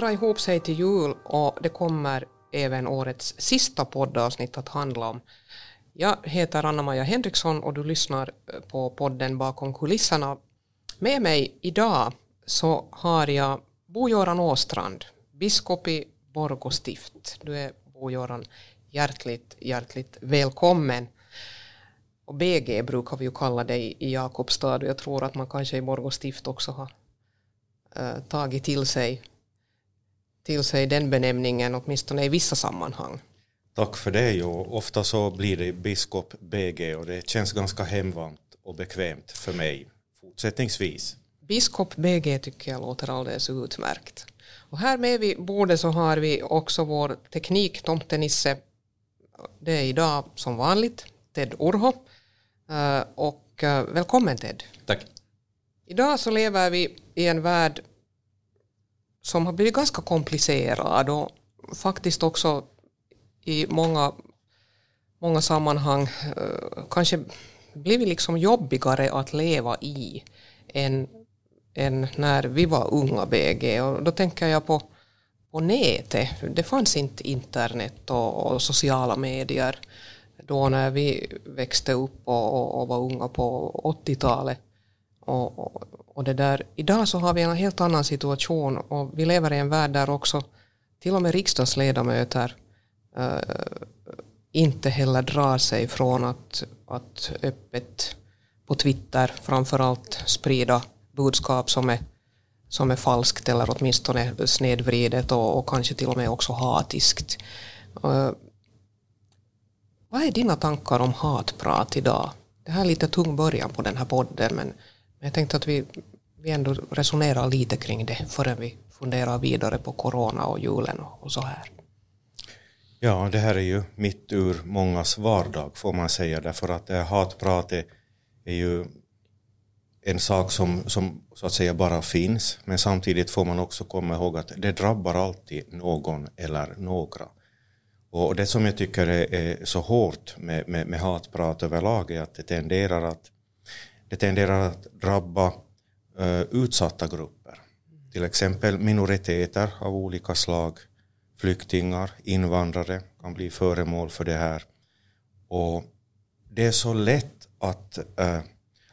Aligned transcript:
dra 0.00 0.12
ihop 0.12 0.40
sig 0.40 0.60
till 0.60 0.78
jul 0.78 1.14
och 1.24 1.58
det 1.62 1.68
kommer 1.68 2.24
även 2.52 2.86
årets 2.86 3.34
sista 3.38 3.84
poddavsnitt 3.84 4.58
att 4.58 4.68
handla 4.68 5.08
om. 5.08 5.20
Jag 5.92 6.16
heter 6.22 6.64
Anna-Maja 6.64 7.02
Henriksson 7.02 7.62
och 7.62 7.74
du 7.74 7.84
lyssnar 7.84 8.30
på 8.68 8.90
podden 8.90 9.38
Bakom 9.38 9.74
kulisserna. 9.74 10.36
Med 10.98 11.22
mig 11.22 11.58
idag 11.60 12.12
så 12.46 12.88
har 12.90 13.26
jag 13.26 13.60
Bo-Göran 13.86 14.40
Åstrand, 14.40 15.04
biskop 15.32 15.88
i 15.88 16.04
Borgå 16.32 16.70
stift. 16.70 17.38
Du 17.42 17.56
är 17.56 17.72
Bo-Göran 17.94 18.44
hjärtligt, 18.90 19.56
hjärtligt 19.58 20.16
välkommen. 20.20 21.08
Och 22.24 22.34
BG 22.34 22.82
brukar 22.82 23.16
vi 23.16 23.24
ju 23.24 23.30
kalla 23.30 23.64
dig 23.64 23.96
i 23.98 24.12
Jakobstad 24.12 24.76
och 24.76 24.88
jag 24.88 24.98
tror 24.98 25.24
att 25.24 25.34
man 25.34 25.46
kanske 25.46 25.76
i 25.76 25.82
Borgå 25.82 26.10
stift 26.10 26.46
också 26.46 26.72
har 26.72 26.92
äh, 27.96 28.22
tagit 28.28 28.64
till 28.64 28.86
sig, 28.86 29.22
till 30.42 30.64
sig 30.64 30.86
den 30.86 31.10
benämningen, 31.10 31.74
åtminstone 31.74 32.24
i 32.24 32.28
vissa 32.28 32.56
sammanhang. 32.56 33.20
Tack 33.74 33.96
för 33.96 34.10
det. 34.10 34.32
Jo. 34.32 34.66
Ofta 34.70 35.04
så 35.04 35.30
blir 35.30 35.56
det 35.56 35.72
biskop 35.72 36.34
BG 36.40 36.94
och 36.96 37.06
det 37.06 37.28
känns 37.28 37.52
ganska 37.52 37.84
hemvant 37.84 38.40
och 38.62 38.74
bekvämt 38.74 39.30
för 39.30 39.52
mig 39.52 39.88
fortsättningsvis. 40.20 41.16
Biskop 41.40 41.96
BG 41.96 42.38
tycker 42.38 42.72
jag 42.72 42.80
låter 42.80 43.10
alldeles 43.10 43.50
utmärkt. 43.50 44.26
Och 44.70 44.78
här 44.78 44.98
med 44.98 45.20
vid 45.20 45.42
bordet 45.42 45.80
så 45.80 45.88
har 45.88 46.16
vi 46.16 46.42
också 46.42 46.84
vår 46.84 47.16
teknik 47.32 47.82
tomtenisse. 47.82 48.56
Det 49.58 49.72
är 49.72 49.84
idag 49.84 50.24
som 50.34 50.56
vanligt 50.56 51.04
Ted 51.34 51.54
Urho. 51.58 51.92
Uh, 52.70 53.04
och 53.14 53.62
uh, 53.62 53.82
välkommen 53.82 54.36
Ted. 54.36 54.62
Tack. 54.86 55.06
Idag 55.86 56.20
så 56.20 56.30
lever 56.30 56.70
vi 56.70 56.96
i 57.14 57.26
en 57.26 57.42
värld 57.42 57.82
som 59.22 59.46
har 59.46 59.52
blivit 59.52 59.74
ganska 59.74 60.02
komplicerad 60.02 61.08
och 61.08 61.30
faktiskt 61.74 62.22
också 62.22 62.64
i 63.44 63.66
många, 63.66 64.12
många 65.18 65.40
sammanhang 65.40 66.02
eh, 66.36 66.84
kanske 66.90 67.24
blivit 67.74 68.08
liksom 68.08 68.38
jobbigare 68.38 69.12
att 69.12 69.32
leva 69.32 69.76
i 69.80 70.24
än, 70.68 71.08
än 71.74 72.06
när 72.16 72.42
vi 72.42 72.66
var 72.66 72.94
unga 72.94 73.26
BG. 73.26 73.80
Och 73.80 74.02
då 74.02 74.10
tänker 74.10 74.46
jag 74.46 74.66
på, 74.66 74.82
på 75.50 75.60
nätet. 75.60 76.28
Det 76.54 76.62
fanns 76.62 76.96
inte 76.96 77.28
internet 77.28 78.10
och, 78.10 78.46
och 78.46 78.62
sociala 78.62 79.16
medier 79.16 79.80
då 80.42 80.68
när 80.68 80.90
vi 80.90 81.26
växte 81.44 81.92
upp 81.92 82.20
och, 82.24 82.54
och, 82.54 82.80
och 82.80 82.88
var 82.88 82.98
unga 82.98 83.28
på 83.28 83.80
80-talet. 84.04 84.58
Och, 85.20 85.58
och, 86.20 86.24
det 86.24 86.34
där, 86.34 86.62
idag 86.76 87.08
så 87.08 87.18
har 87.18 87.34
vi 87.34 87.42
en 87.42 87.56
helt 87.56 87.80
annan 87.80 88.04
situation 88.04 88.78
och 88.78 89.10
vi 89.14 89.24
lever 89.24 89.52
i 89.52 89.58
en 89.58 89.68
värld 89.68 89.90
där 89.90 90.10
också 90.10 90.42
till 91.02 91.14
och 91.14 91.22
med 91.22 91.32
riksdagsledamöter 91.32 92.56
äh, 93.16 93.38
inte 94.52 94.90
heller 94.90 95.22
drar 95.22 95.58
sig 95.58 95.88
från 95.88 96.24
att, 96.24 96.64
att 96.86 97.32
öppet 97.42 98.16
på 98.66 98.74
Twitter 98.74 99.32
framförallt 99.42 100.22
sprida 100.26 100.82
budskap 101.12 101.70
som 101.70 101.90
är, 101.90 101.98
som 102.68 102.90
är 102.90 102.96
falskt 102.96 103.48
eller 103.48 103.66
åtminstone 103.68 104.46
snedvridet 104.46 105.32
och, 105.32 105.58
och 105.58 105.68
kanske 105.68 105.94
till 105.94 106.08
och 106.08 106.16
med 106.16 106.30
också 106.30 106.52
hatiskt. 106.52 107.38
Äh, 108.04 108.30
vad 110.08 110.22
är 110.22 110.32
dina 110.32 110.56
tankar 110.56 111.00
om 111.00 111.12
hatprat 111.12 111.96
idag? 111.96 112.30
Det 112.64 112.70
här 112.70 112.80
är 112.80 112.86
lite 112.86 113.08
tung 113.08 113.36
början 113.36 113.70
på 113.70 113.82
den 113.82 113.96
här 113.96 114.04
podden 114.04 114.54
men 114.56 114.72
jag 115.20 115.32
tänkte 115.32 115.56
att 115.56 115.68
vi, 115.68 115.84
vi 116.42 116.50
ändå 116.50 116.74
resonerar 116.90 117.50
lite 117.50 117.76
kring 117.76 118.06
det 118.06 118.26
förrän 118.28 118.60
vi 118.60 118.76
funderar 118.90 119.38
vidare 119.38 119.78
på 119.78 119.92
corona 119.92 120.46
och 120.46 120.58
julen 120.58 120.98
och, 121.00 121.22
och 121.22 121.32
så 121.32 121.40
här. 121.40 121.70
Ja, 123.00 123.28
det 123.32 123.38
här 123.38 123.54
är 123.54 123.60
ju 123.60 123.82
mitt 123.94 124.32
ur 124.32 124.62
mångas 124.64 125.18
vardag 125.18 125.70
får 125.74 125.92
man 125.92 126.08
säga 126.08 126.40
därför 126.40 126.68
att 126.68 126.86
det 126.86 126.94
här 126.94 127.04
hatpratet 127.04 127.86
är 128.44 128.54
ju 128.54 128.86
en 130.02 130.20
sak 130.20 130.52
som, 130.52 130.88
som 130.88 131.22
så 131.34 131.46
att 131.46 131.52
säga 131.52 131.74
bara 131.74 132.02
finns 132.02 132.58
men 132.64 132.78
samtidigt 132.78 133.30
får 133.30 133.44
man 133.44 133.58
också 133.58 133.84
komma 133.84 134.14
ihåg 134.14 134.38
att 134.38 134.52
det 134.56 134.72
drabbar 134.72 135.14
alltid 135.14 135.72
någon 135.72 136.28
eller 136.36 136.74
några. 136.76 137.28
Och 138.10 138.36
det 138.36 138.46
som 138.46 138.64
jag 138.64 138.76
tycker 138.76 139.06
är, 139.06 139.34
är 139.34 139.64
så 139.64 139.80
hårt 139.80 140.34
med, 140.38 140.68
med, 140.68 140.86
med, 140.86 141.00
hatprat 141.00 141.62
överlag 141.62 142.10
är 142.10 142.22
att 142.22 142.34
det 142.34 142.42
tenderar 142.42 143.02
att, 143.02 143.30
det 144.10 144.16
tenderar 144.16 144.60
att 144.60 144.82
drabba 144.82 145.52
eh, 146.18 146.40
utsatta 146.40 147.06
grupper. 147.06 147.60
Till 148.12 148.24
exempel 148.24 148.78
minoriteter 148.78 149.72
av 149.78 149.94
olika 149.94 150.34
slag, 150.34 150.78
flyktingar, 151.38 152.10
invandrare 152.24 153.00
kan 153.20 153.34
bli 153.34 153.50
föremål 153.50 154.10
för 154.10 154.24
det 154.24 154.36
här. 154.36 154.62
Och 155.48 155.84
det 156.50 156.66
är 156.66 156.72
så 156.72 156.94
lätt 156.94 157.48
att, 157.58 157.98
eh, 158.20 158.40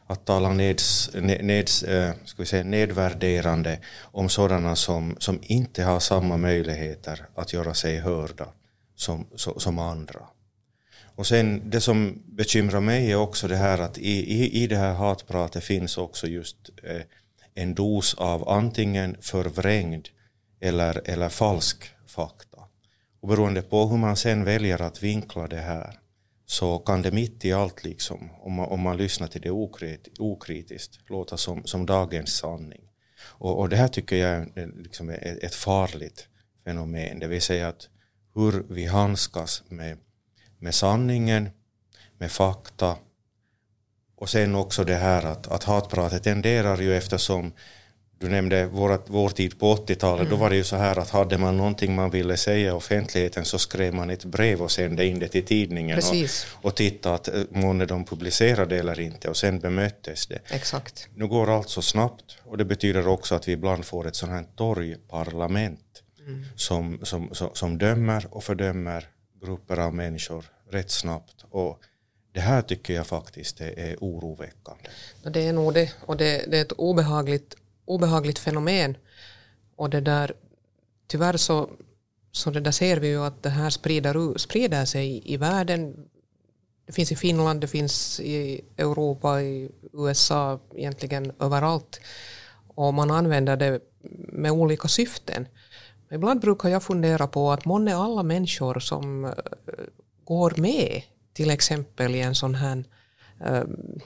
att 0.06 0.24
tala 0.26 0.52
neds, 0.52 1.10
neds, 1.40 1.82
eh, 1.82 2.14
ska 2.24 2.42
vi 2.42 2.46
säga, 2.46 2.64
nedvärderande 2.64 3.80
om 4.00 4.28
sådana 4.28 4.76
som, 4.76 5.16
som 5.18 5.40
inte 5.42 5.82
har 5.82 6.00
samma 6.00 6.36
möjligheter 6.36 7.26
att 7.34 7.52
göra 7.52 7.74
sig 7.74 7.98
hörda 7.98 8.48
som, 8.94 9.26
som 9.36 9.78
andra. 9.78 10.20
Och 11.18 11.26
sen 11.26 11.70
det 11.70 11.80
som 11.80 12.22
bekymrar 12.26 12.80
mig 12.80 13.12
är 13.12 13.16
också 13.16 13.48
det 13.48 13.56
här 13.56 13.78
att 13.78 13.98
i, 13.98 14.10
i, 14.10 14.62
i 14.62 14.66
det 14.66 14.76
här 14.76 14.94
hatpratet 14.94 15.64
finns 15.64 15.98
också 15.98 16.26
just 16.26 16.56
eh, 16.82 17.02
en 17.54 17.74
dos 17.74 18.14
av 18.14 18.48
antingen 18.48 19.16
förvrängd 19.20 20.08
eller, 20.60 21.02
eller 21.04 21.28
falsk 21.28 21.90
fakta. 22.06 22.58
Och 23.20 23.28
beroende 23.28 23.62
på 23.62 23.86
hur 23.86 23.96
man 23.96 24.16
sen 24.16 24.44
väljer 24.44 24.82
att 24.82 25.02
vinkla 25.02 25.46
det 25.46 25.60
här 25.60 25.98
så 26.46 26.78
kan 26.78 27.02
det 27.02 27.10
mitt 27.10 27.44
i 27.44 27.52
allt, 27.52 27.84
liksom, 27.84 28.30
om, 28.40 28.52
man, 28.52 28.68
om 28.68 28.80
man 28.80 28.96
lyssnar 28.96 29.26
till 29.26 29.40
det 29.40 29.50
okrit, 29.50 30.08
okritiskt, 30.18 30.98
låta 31.10 31.36
som, 31.36 31.64
som 31.64 31.86
dagens 31.86 32.36
sanning. 32.36 32.82
Och, 33.20 33.58
och 33.58 33.68
det 33.68 33.76
här 33.76 33.88
tycker 33.88 34.16
jag 34.16 34.30
är 34.30 34.48
eh, 34.54 34.68
liksom 34.68 35.10
ett 35.10 35.54
farligt 35.54 36.28
fenomen, 36.64 37.18
det 37.18 37.26
vill 37.26 37.42
säga 37.42 37.68
att 37.68 37.88
hur 38.34 38.64
vi 38.68 38.86
handskas 38.86 39.62
med, 39.68 39.98
med 40.58 40.74
sanningen, 40.74 41.50
med 42.18 42.32
fakta 42.32 42.96
och 44.16 44.28
sen 44.28 44.54
också 44.54 44.84
det 44.84 44.94
här 44.94 45.22
att, 45.22 45.46
att 45.46 45.64
hatpratet 45.64 46.22
tenderar 46.22 46.78
ju 46.78 46.96
eftersom 46.96 47.52
du 48.20 48.28
nämnde 48.28 48.66
vår, 48.66 49.00
vår 49.06 49.28
tid 49.28 49.58
på 49.58 49.76
80-talet, 49.76 50.20
mm. 50.20 50.30
då 50.30 50.36
var 50.36 50.50
det 50.50 50.56
ju 50.56 50.64
så 50.64 50.76
här 50.76 50.98
att 50.98 51.10
hade 51.10 51.38
man 51.38 51.56
någonting 51.56 51.94
man 51.94 52.10
ville 52.10 52.36
säga 52.36 52.68
i 52.68 52.70
offentligheten 52.70 53.44
så 53.44 53.58
skrev 53.58 53.94
man 53.94 54.10
ett 54.10 54.24
brev 54.24 54.62
och 54.62 54.70
sände 54.70 55.06
in 55.06 55.18
det 55.18 55.28
till 55.28 55.44
tidningen 55.44 55.98
och, 55.98 56.66
och 56.66 56.74
tittade 56.74 57.14
att 57.14 57.28
eh, 57.28 57.42
månne 57.50 57.86
de 57.86 58.04
publicerade 58.04 58.78
eller 58.78 59.00
inte 59.00 59.28
och 59.28 59.36
sen 59.36 59.60
bemöttes 59.60 60.26
det. 60.26 60.38
Exakt. 60.50 61.08
Nu 61.14 61.26
går 61.26 61.56
allt 61.56 61.68
så 61.68 61.82
snabbt 61.82 62.38
och 62.44 62.58
det 62.58 62.64
betyder 62.64 63.08
också 63.08 63.34
att 63.34 63.48
vi 63.48 63.52
ibland 63.52 63.84
får 63.84 64.06
ett 64.06 64.16
sånt 64.16 64.32
här 64.32 64.44
torgparlament 64.56 66.02
mm. 66.26 66.44
som, 66.56 66.98
som, 67.02 67.34
som, 67.34 67.50
som 67.52 67.78
dömer 67.78 68.26
och 68.30 68.44
fördömer 68.44 69.08
grupper 69.40 69.76
av 69.76 69.94
människor 69.94 70.44
rätt 70.70 70.90
snabbt. 70.90 71.44
Och 71.50 71.82
det 72.32 72.40
här 72.40 72.62
tycker 72.62 72.94
jag 72.94 73.06
faktiskt 73.06 73.60
är, 73.60 73.96
oroväckande. 74.00 74.90
Det 75.22 75.46
är 75.46 75.52
nog 75.52 75.74
det, 75.74 75.92
och 76.06 76.16
det, 76.16 76.50
det 76.50 76.58
är 76.58 76.62
ett 76.62 76.72
obehagligt, 76.72 77.54
obehagligt 77.84 78.38
fenomen. 78.38 78.96
Och 79.76 79.90
det 79.90 80.00
där, 80.00 80.32
tyvärr 81.06 81.36
så, 81.36 81.70
så 82.32 82.50
det 82.50 82.60
där 82.60 82.70
ser 82.70 82.96
vi 82.96 83.08
ju 83.08 83.24
att 83.24 83.42
det 83.42 83.50
här 83.50 83.70
sprider, 83.70 84.38
sprider 84.38 84.84
sig 84.84 85.06
i, 85.06 85.34
i 85.34 85.36
världen. 85.36 86.08
Det 86.86 86.92
finns 86.92 87.12
i 87.12 87.16
Finland, 87.16 87.60
det 87.60 87.68
finns 87.68 88.20
i 88.20 88.64
Europa, 88.76 89.42
i 89.42 89.70
USA, 89.92 90.60
egentligen 90.74 91.32
överallt. 91.40 92.00
Och 92.74 92.94
man 92.94 93.10
använder 93.10 93.56
det 93.56 93.80
med 94.32 94.52
olika 94.52 94.88
syften. 94.88 95.46
Ibland 96.10 96.40
brukar 96.40 96.68
jag 96.68 96.82
fundera 96.82 97.26
på 97.26 97.52
att 97.52 97.64
månne 97.64 97.96
alla 97.96 98.22
människor 98.22 98.78
som 98.78 99.24
eh, 99.24 99.32
går 100.24 100.54
med 100.56 101.02
till 101.32 101.50
exempel 101.50 102.14
i 102.14 102.20
en 102.20 102.34
sån 102.34 102.54
här 102.54 102.84
ehm, 103.44 104.00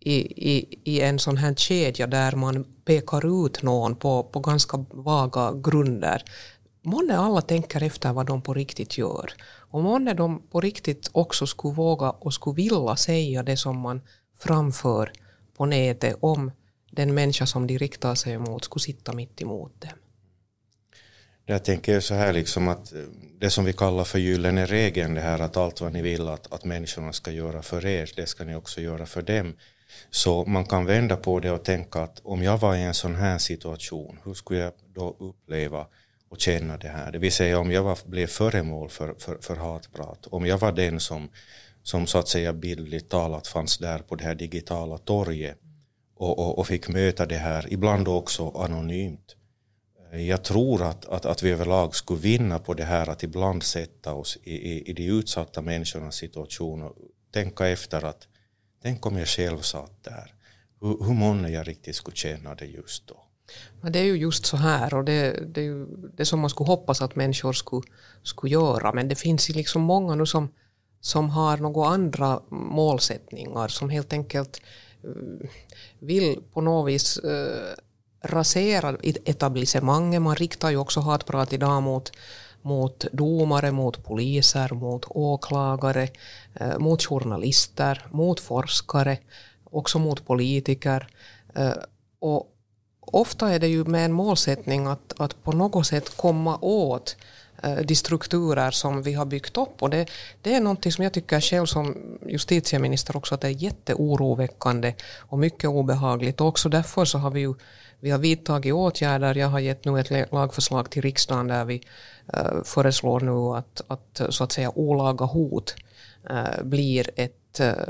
i, 0.00 0.16
i, 0.50 0.78
i 0.84 1.00
en 1.00 1.18
sån 1.18 1.36
här 1.36 1.54
kedja 1.54 2.06
där 2.06 2.32
man 2.32 2.64
pekar 2.84 3.46
ut 3.46 3.62
någon 3.62 3.96
på, 3.96 4.22
på 4.22 4.40
ganska 4.40 4.84
vaga 4.90 5.52
grunder. 5.52 6.22
Månne 6.82 7.18
alla 7.18 7.40
tänker 7.40 7.82
efter 7.82 8.12
vad 8.12 8.26
de 8.26 8.42
på 8.42 8.54
riktigt 8.54 8.98
gör. 8.98 9.32
Och 9.70 9.82
månne 9.82 10.14
de 10.14 10.42
på 10.50 10.60
riktigt 10.60 11.10
också 11.12 11.46
skulle 11.46 11.74
våga 11.74 12.10
och 12.10 12.34
skulle 12.34 12.56
vilja 12.56 12.96
säga 12.96 13.42
det 13.42 13.56
som 13.56 13.78
man 13.78 14.00
framför 14.38 15.12
på 15.56 15.66
nätet 15.66 16.16
om 16.20 16.50
den 16.90 17.14
människa 17.14 17.46
som 17.46 17.66
de 17.66 17.78
riktar 17.78 18.14
sig 18.14 18.32
emot 18.32 18.64
skulle 18.64 18.82
sitta 18.82 19.12
mitt 19.12 19.42
emot 19.42 19.80
dem. 19.80 19.99
Jag 21.50 21.64
tänker 21.64 22.00
så 22.00 22.14
här 22.14 22.32
liksom 22.32 22.68
att 22.68 22.92
eh, 22.92 23.00
det 23.40 23.50
som 23.50 23.64
vi 23.64 23.72
kallar 23.72 24.04
för 24.04 24.18
gyllene 24.18 24.66
regeln, 24.66 25.14
det 25.14 25.20
här 25.20 25.38
att 25.38 25.56
allt 25.56 25.80
vad 25.80 25.92
ni 25.92 26.02
vill 26.02 26.28
att, 26.28 26.52
att 26.52 26.64
människorna 26.64 27.12
ska 27.12 27.30
göra 27.30 27.62
för 27.62 27.86
er, 27.86 28.10
det 28.16 28.26
ska 28.26 28.44
ni 28.44 28.54
också 28.54 28.80
göra 28.80 29.06
för 29.06 29.22
dem. 29.22 29.54
Så 30.10 30.44
man 30.44 30.64
kan 30.64 30.86
vända 30.86 31.16
på 31.16 31.40
det 31.40 31.50
och 31.50 31.64
tänka 31.64 32.02
att 32.02 32.20
om 32.24 32.42
jag 32.42 32.58
var 32.58 32.74
i 32.76 32.82
en 32.82 32.94
sån 32.94 33.14
här 33.14 33.38
situation, 33.38 34.18
hur 34.24 34.34
skulle 34.34 34.60
jag 34.60 34.72
då 34.94 35.16
uppleva 35.18 35.86
och 36.28 36.40
känna 36.40 36.76
det 36.76 36.88
här? 36.88 37.12
Det 37.12 37.18
vill 37.18 37.32
säga 37.32 37.58
om 37.58 37.72
jag 37.72 37.82
var, 37.82 37.98
blev 38.04 38.26
föremål 38.26 38.88
för, 38.88 39.14
för, 39.18 39.38
för 39.40 39.56
hatprat, 39.56 40.26
om 40.26 40.46
jag 40.46 40.58
var 40.58 40.72
den 40.72 41.00
som, 41.00 41.28
som 41.82 42.06
så 42.06 42.18
att 42.18 42.28
säga 42.28 42.52
bildligt 42.52 43.08
talat 43.08 43.46
fanns 43.46 43.78
där 43.78 43.98
på 43.98 44.16
det 44.16 44.24
här 44.24 44.34
digitala 44.34 44.98
torget 44.98 45.58
och, 46.16 46.38
och, 46.38 46.58
och 46.58 46.66
fick 46.66 46.88
möta 46.88 47.26
det 47.26 47.38
här, 47.38 47.66
ibland 47.72 48.08
också 48.08 48.50
anonymt. 48.50 49.36
Jag 50.12 50.44
tror 50.44 50.82
att, 50.82 51.04
att, 51.04 51.26
att 51.26 51.42
vi 51.42 51.50
överlag 51.50 51.96
skulle 51.96 52.20
vinna 52.20 52.58
på 52.58 52.74
det 52.74 52.84
här 52.84 53.08
att 53.10 53.22
ibland 53.22 53.62
sätta 53.62 54.14
oss 54.14 54.38
i, 54.42 54.54
i, 54.54 54.90
i 54.90 54.92
de 54.92 55.06
utsatta 55.06 55.62
människornas 55.62 56.16
situation 56.16 56.82
och 56.82 56.96
tänka 57.32 57.68
efter 57.68 58.04
att 58.04 58.28
tänk 58.82 59.06
om 59.06 59.16
jag 59.16 59.28
själv 59.28 59.60
satt 59.60 60.04
där. 60.04 60.34
Hur, 60.80 61.04
hur 61.04 61.14
många 61.14 61.48
jag 61.48 61.68
riktigt 61.68 61.96
skulle 61.96 62.16
känna 62.16 62.54
det 62.54 62.66
just 62.66 63.06
då? 63.06 63.24
Men 63.80 63.92
det 63.92 63.98
är 63.98 64.04
ju 64.04 64.16
just 64.16 64.46
så 64.46 64.56
här 64.56 64.94
och 64.94 65.04
det, 65.04 65.44
det 65.54 65.60
är 65.60 65.64
ju 65.64 65.86
det 66.16 66.24
som 66.24 66.40
man 66.40 66.50
skulle 66.50 66.68
hoppas 66.68 67.02
att 67.02 67.16
människor 67.16 67.52
skulle, 67.52 67.82
skulle 68.22 68.52
göra. 68.52 68.92
Men 68.92 69.08
det 69.08 69.14
finns 69.14 69.50
ju 69.50 69.54
liksom 69.54 69.82
många 69.82 70.14
nu 70.14 70.26
som, 70.26 70.48
som 71.00 71.30
har 71.30 71.56
några 71.56 71.88
andra 71.88 72.42
målsättningar 72.50 73.68
som 73.68 73.90
helt 73.90 74.12
enkelt 74.12 74.62
eh, 75.04 75.48
vill 75.98 76.42
på 76.52 76.60
något 76.60 76.88
vis 76.88 77.18
eh, 77.18 77.74
raserar 78.22 78.98
etablissemanget. 79.02 80.22
Man 80.22 80.36
riktar 80.36 80.70
ju 80.70 80.76
också 80.76 81.00
hatprat 81.00 81.52
idag 81.52 81.82
mot, 81.82 82.12
mot 82.62 83.04
domare, 83.12 83.70
mot 83.70 84.04
poliser, 84.04 84.74
mot 84.74 85.04
åklagare, 85.08 86.08
eh, 86.54 86.78
mot 86.78 87.02
journalister, 87.02 88.06
mot 88.10 88.40
forskare, 88.40 89.18
också 89.64 89.98
mot 89.98 90.26
politiker. 90.26 91.06
Eh, 91.54 91.72
och 92.18 92.46
ofta 93.00 93.50
är 93.50 93.58
det 93.58 93.68
ju 93.68 93.84
med 93.84 94.04
en 94.04 94.12
målsättning 94.12 94.86
att, 94.86 95.20
att 95.20 95.44
på 95.44 95.52
något 95.52 95.86
sätt 95.86 96.16
komma 96.16 96.58
åt 96.60 97.16
eh, 97.62 97.76
de 97.76 97.94
strukturer 97.94 98.70
som 98.70 99.02
vi 99.02 99.12
har 99.12 99.24
byggt 99.24 99.56
upp. 99.56 99.82
Och 99.82 99.90
det, 99.90 100.10
det 100.42 100.54
är 100.54 100.60
någonting 100.60 100.92
som 100.92 101.04
jag 101.04 101.12
tycker 101.12 101.40
själv 101.40 101.66
som 101.66 101.96
justitieminister 102.26 103.16
också 103.16 103.34
att 103.34 103.40
det 103.40 103.48
är 103.48 103.62
jätteoroväckande 103.62 104.94
och 105.18 105.38
mycket 105.38 105.70
obehagligt. 105.70 106.40
Och 106.40 106.46
också 106.46 106.68
därför 106.68 107.04
så 107.04 107.18
har 107.18 107.30
vi 107.30 107.40
ju 107.40 107.54
vi 108.00 108.10
har 108.10 108.18
vidtagit 108.18 108.74
åtgärder. 108.74 109.34
Jag 109.34 109.48
har 109.48 109.60
gett 109.60 109.84
nu 109.84 110.00
ett 110.00 110.32
lagförslag 110.32 110.90
till 110.90 111.02
riksdagen 111.02 111.48
där 111.48 111.64
vi 111.64 111.82
eh, 112.32 112.62
föreslår 112.64 113.20
nu 113.20 113.58
att, 113.58 113.82
att 113.86 114.20
eh, 114.20 114.28
så 114.28 114.44
att 114.44 114.52
säga 114.52 114.70
olaga 114.70 115.24
hot 115.24 115.74
eh, 116.30 116.62
blir 116.62 117.10
ett 117.16 117.36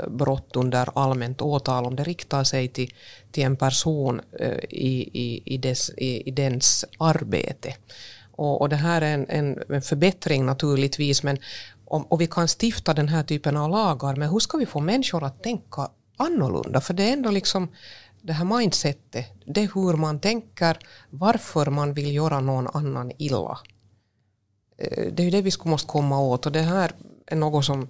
brott 0.07 0.55
under 0.55 0.89
allmänt 0.95 1.41
åtal 1.41 1.85
om 1.85 1.95
det 1.95 2.03
riktar 2.03 2.43
sig 2.43 2.67
till, 2.67 2.93
till 3.31 3.43
en 3.43 3.55
person 3.55 4.21
i, 4.69 5.09
i, 5.23 5.43
i, 5.45 5.57
dess, 5.57 5.89
i, 5.97 6.29
i 6.29 6.31
dens 6.31 6.85
arbete. 6.97 7.75
Och, 8.31 8.61
och 8.61 8.69
det 8.69 8.75
här 8.75 9.01
är 9.01 9.13
en, 9.13 9.25
en, 9.29 9.63
en 9.69 9.81
förbättring 9.81 10.45
naturligtvis, 10.45 11.23
men 11.23 11.37
om, 11.85 12.03
och 12.03 12.21
vi 12.21 12.27
kan 12.27 12.47
stifta 12.47 12.93
den 12.93 13.07
här 13.07 13.23
typen 13.23 13.57
av 13.57 13.69
lagar, 13.69 14.15
men 14.15 14.29
hur 14.29 14.39
ska 14.39 14.57
vi 14.57 14.65
få 14.65 14.79
människor 14.79 15.23
att 15.23 15.43
tänka 15.43 15.89
annorlunda? 16.17 16.81
För 16.81 16.93
det 16.93 17.09
är 17.09 17.13
ändå 17.13 17.31
liksom 17.31 17.69
det 18.21 18.33
här 18.33 18.45
mindsetet, 18.45 19.25
det 19.45 19.63
är 19.63 19.71
hur 19.75 19.97
man 19.97 20.19
tänker, 20.19 20.77
varför 21.09 21.65
man 21.65 21.93
vill 21.93 22.15
göra 22.15 22.39
någon 22.39 22.67
annan 22.67 23.11
illa. 23.17 23.59
Eh, 24.77 25.13
det 25.13 25.23
är 25.23 25.25
ju 25.25 25.31
det 25.31 25.41
vi 25.41 25.51
måste 25.63 25.87
komma 25.87 26.19
åt. 26.19 26.45
Och 26.45 26.51
det 26.51 26.61
här 26.61 26.91
är 27.27 27.35
något 27.35 27.65
som, 27.65 27.87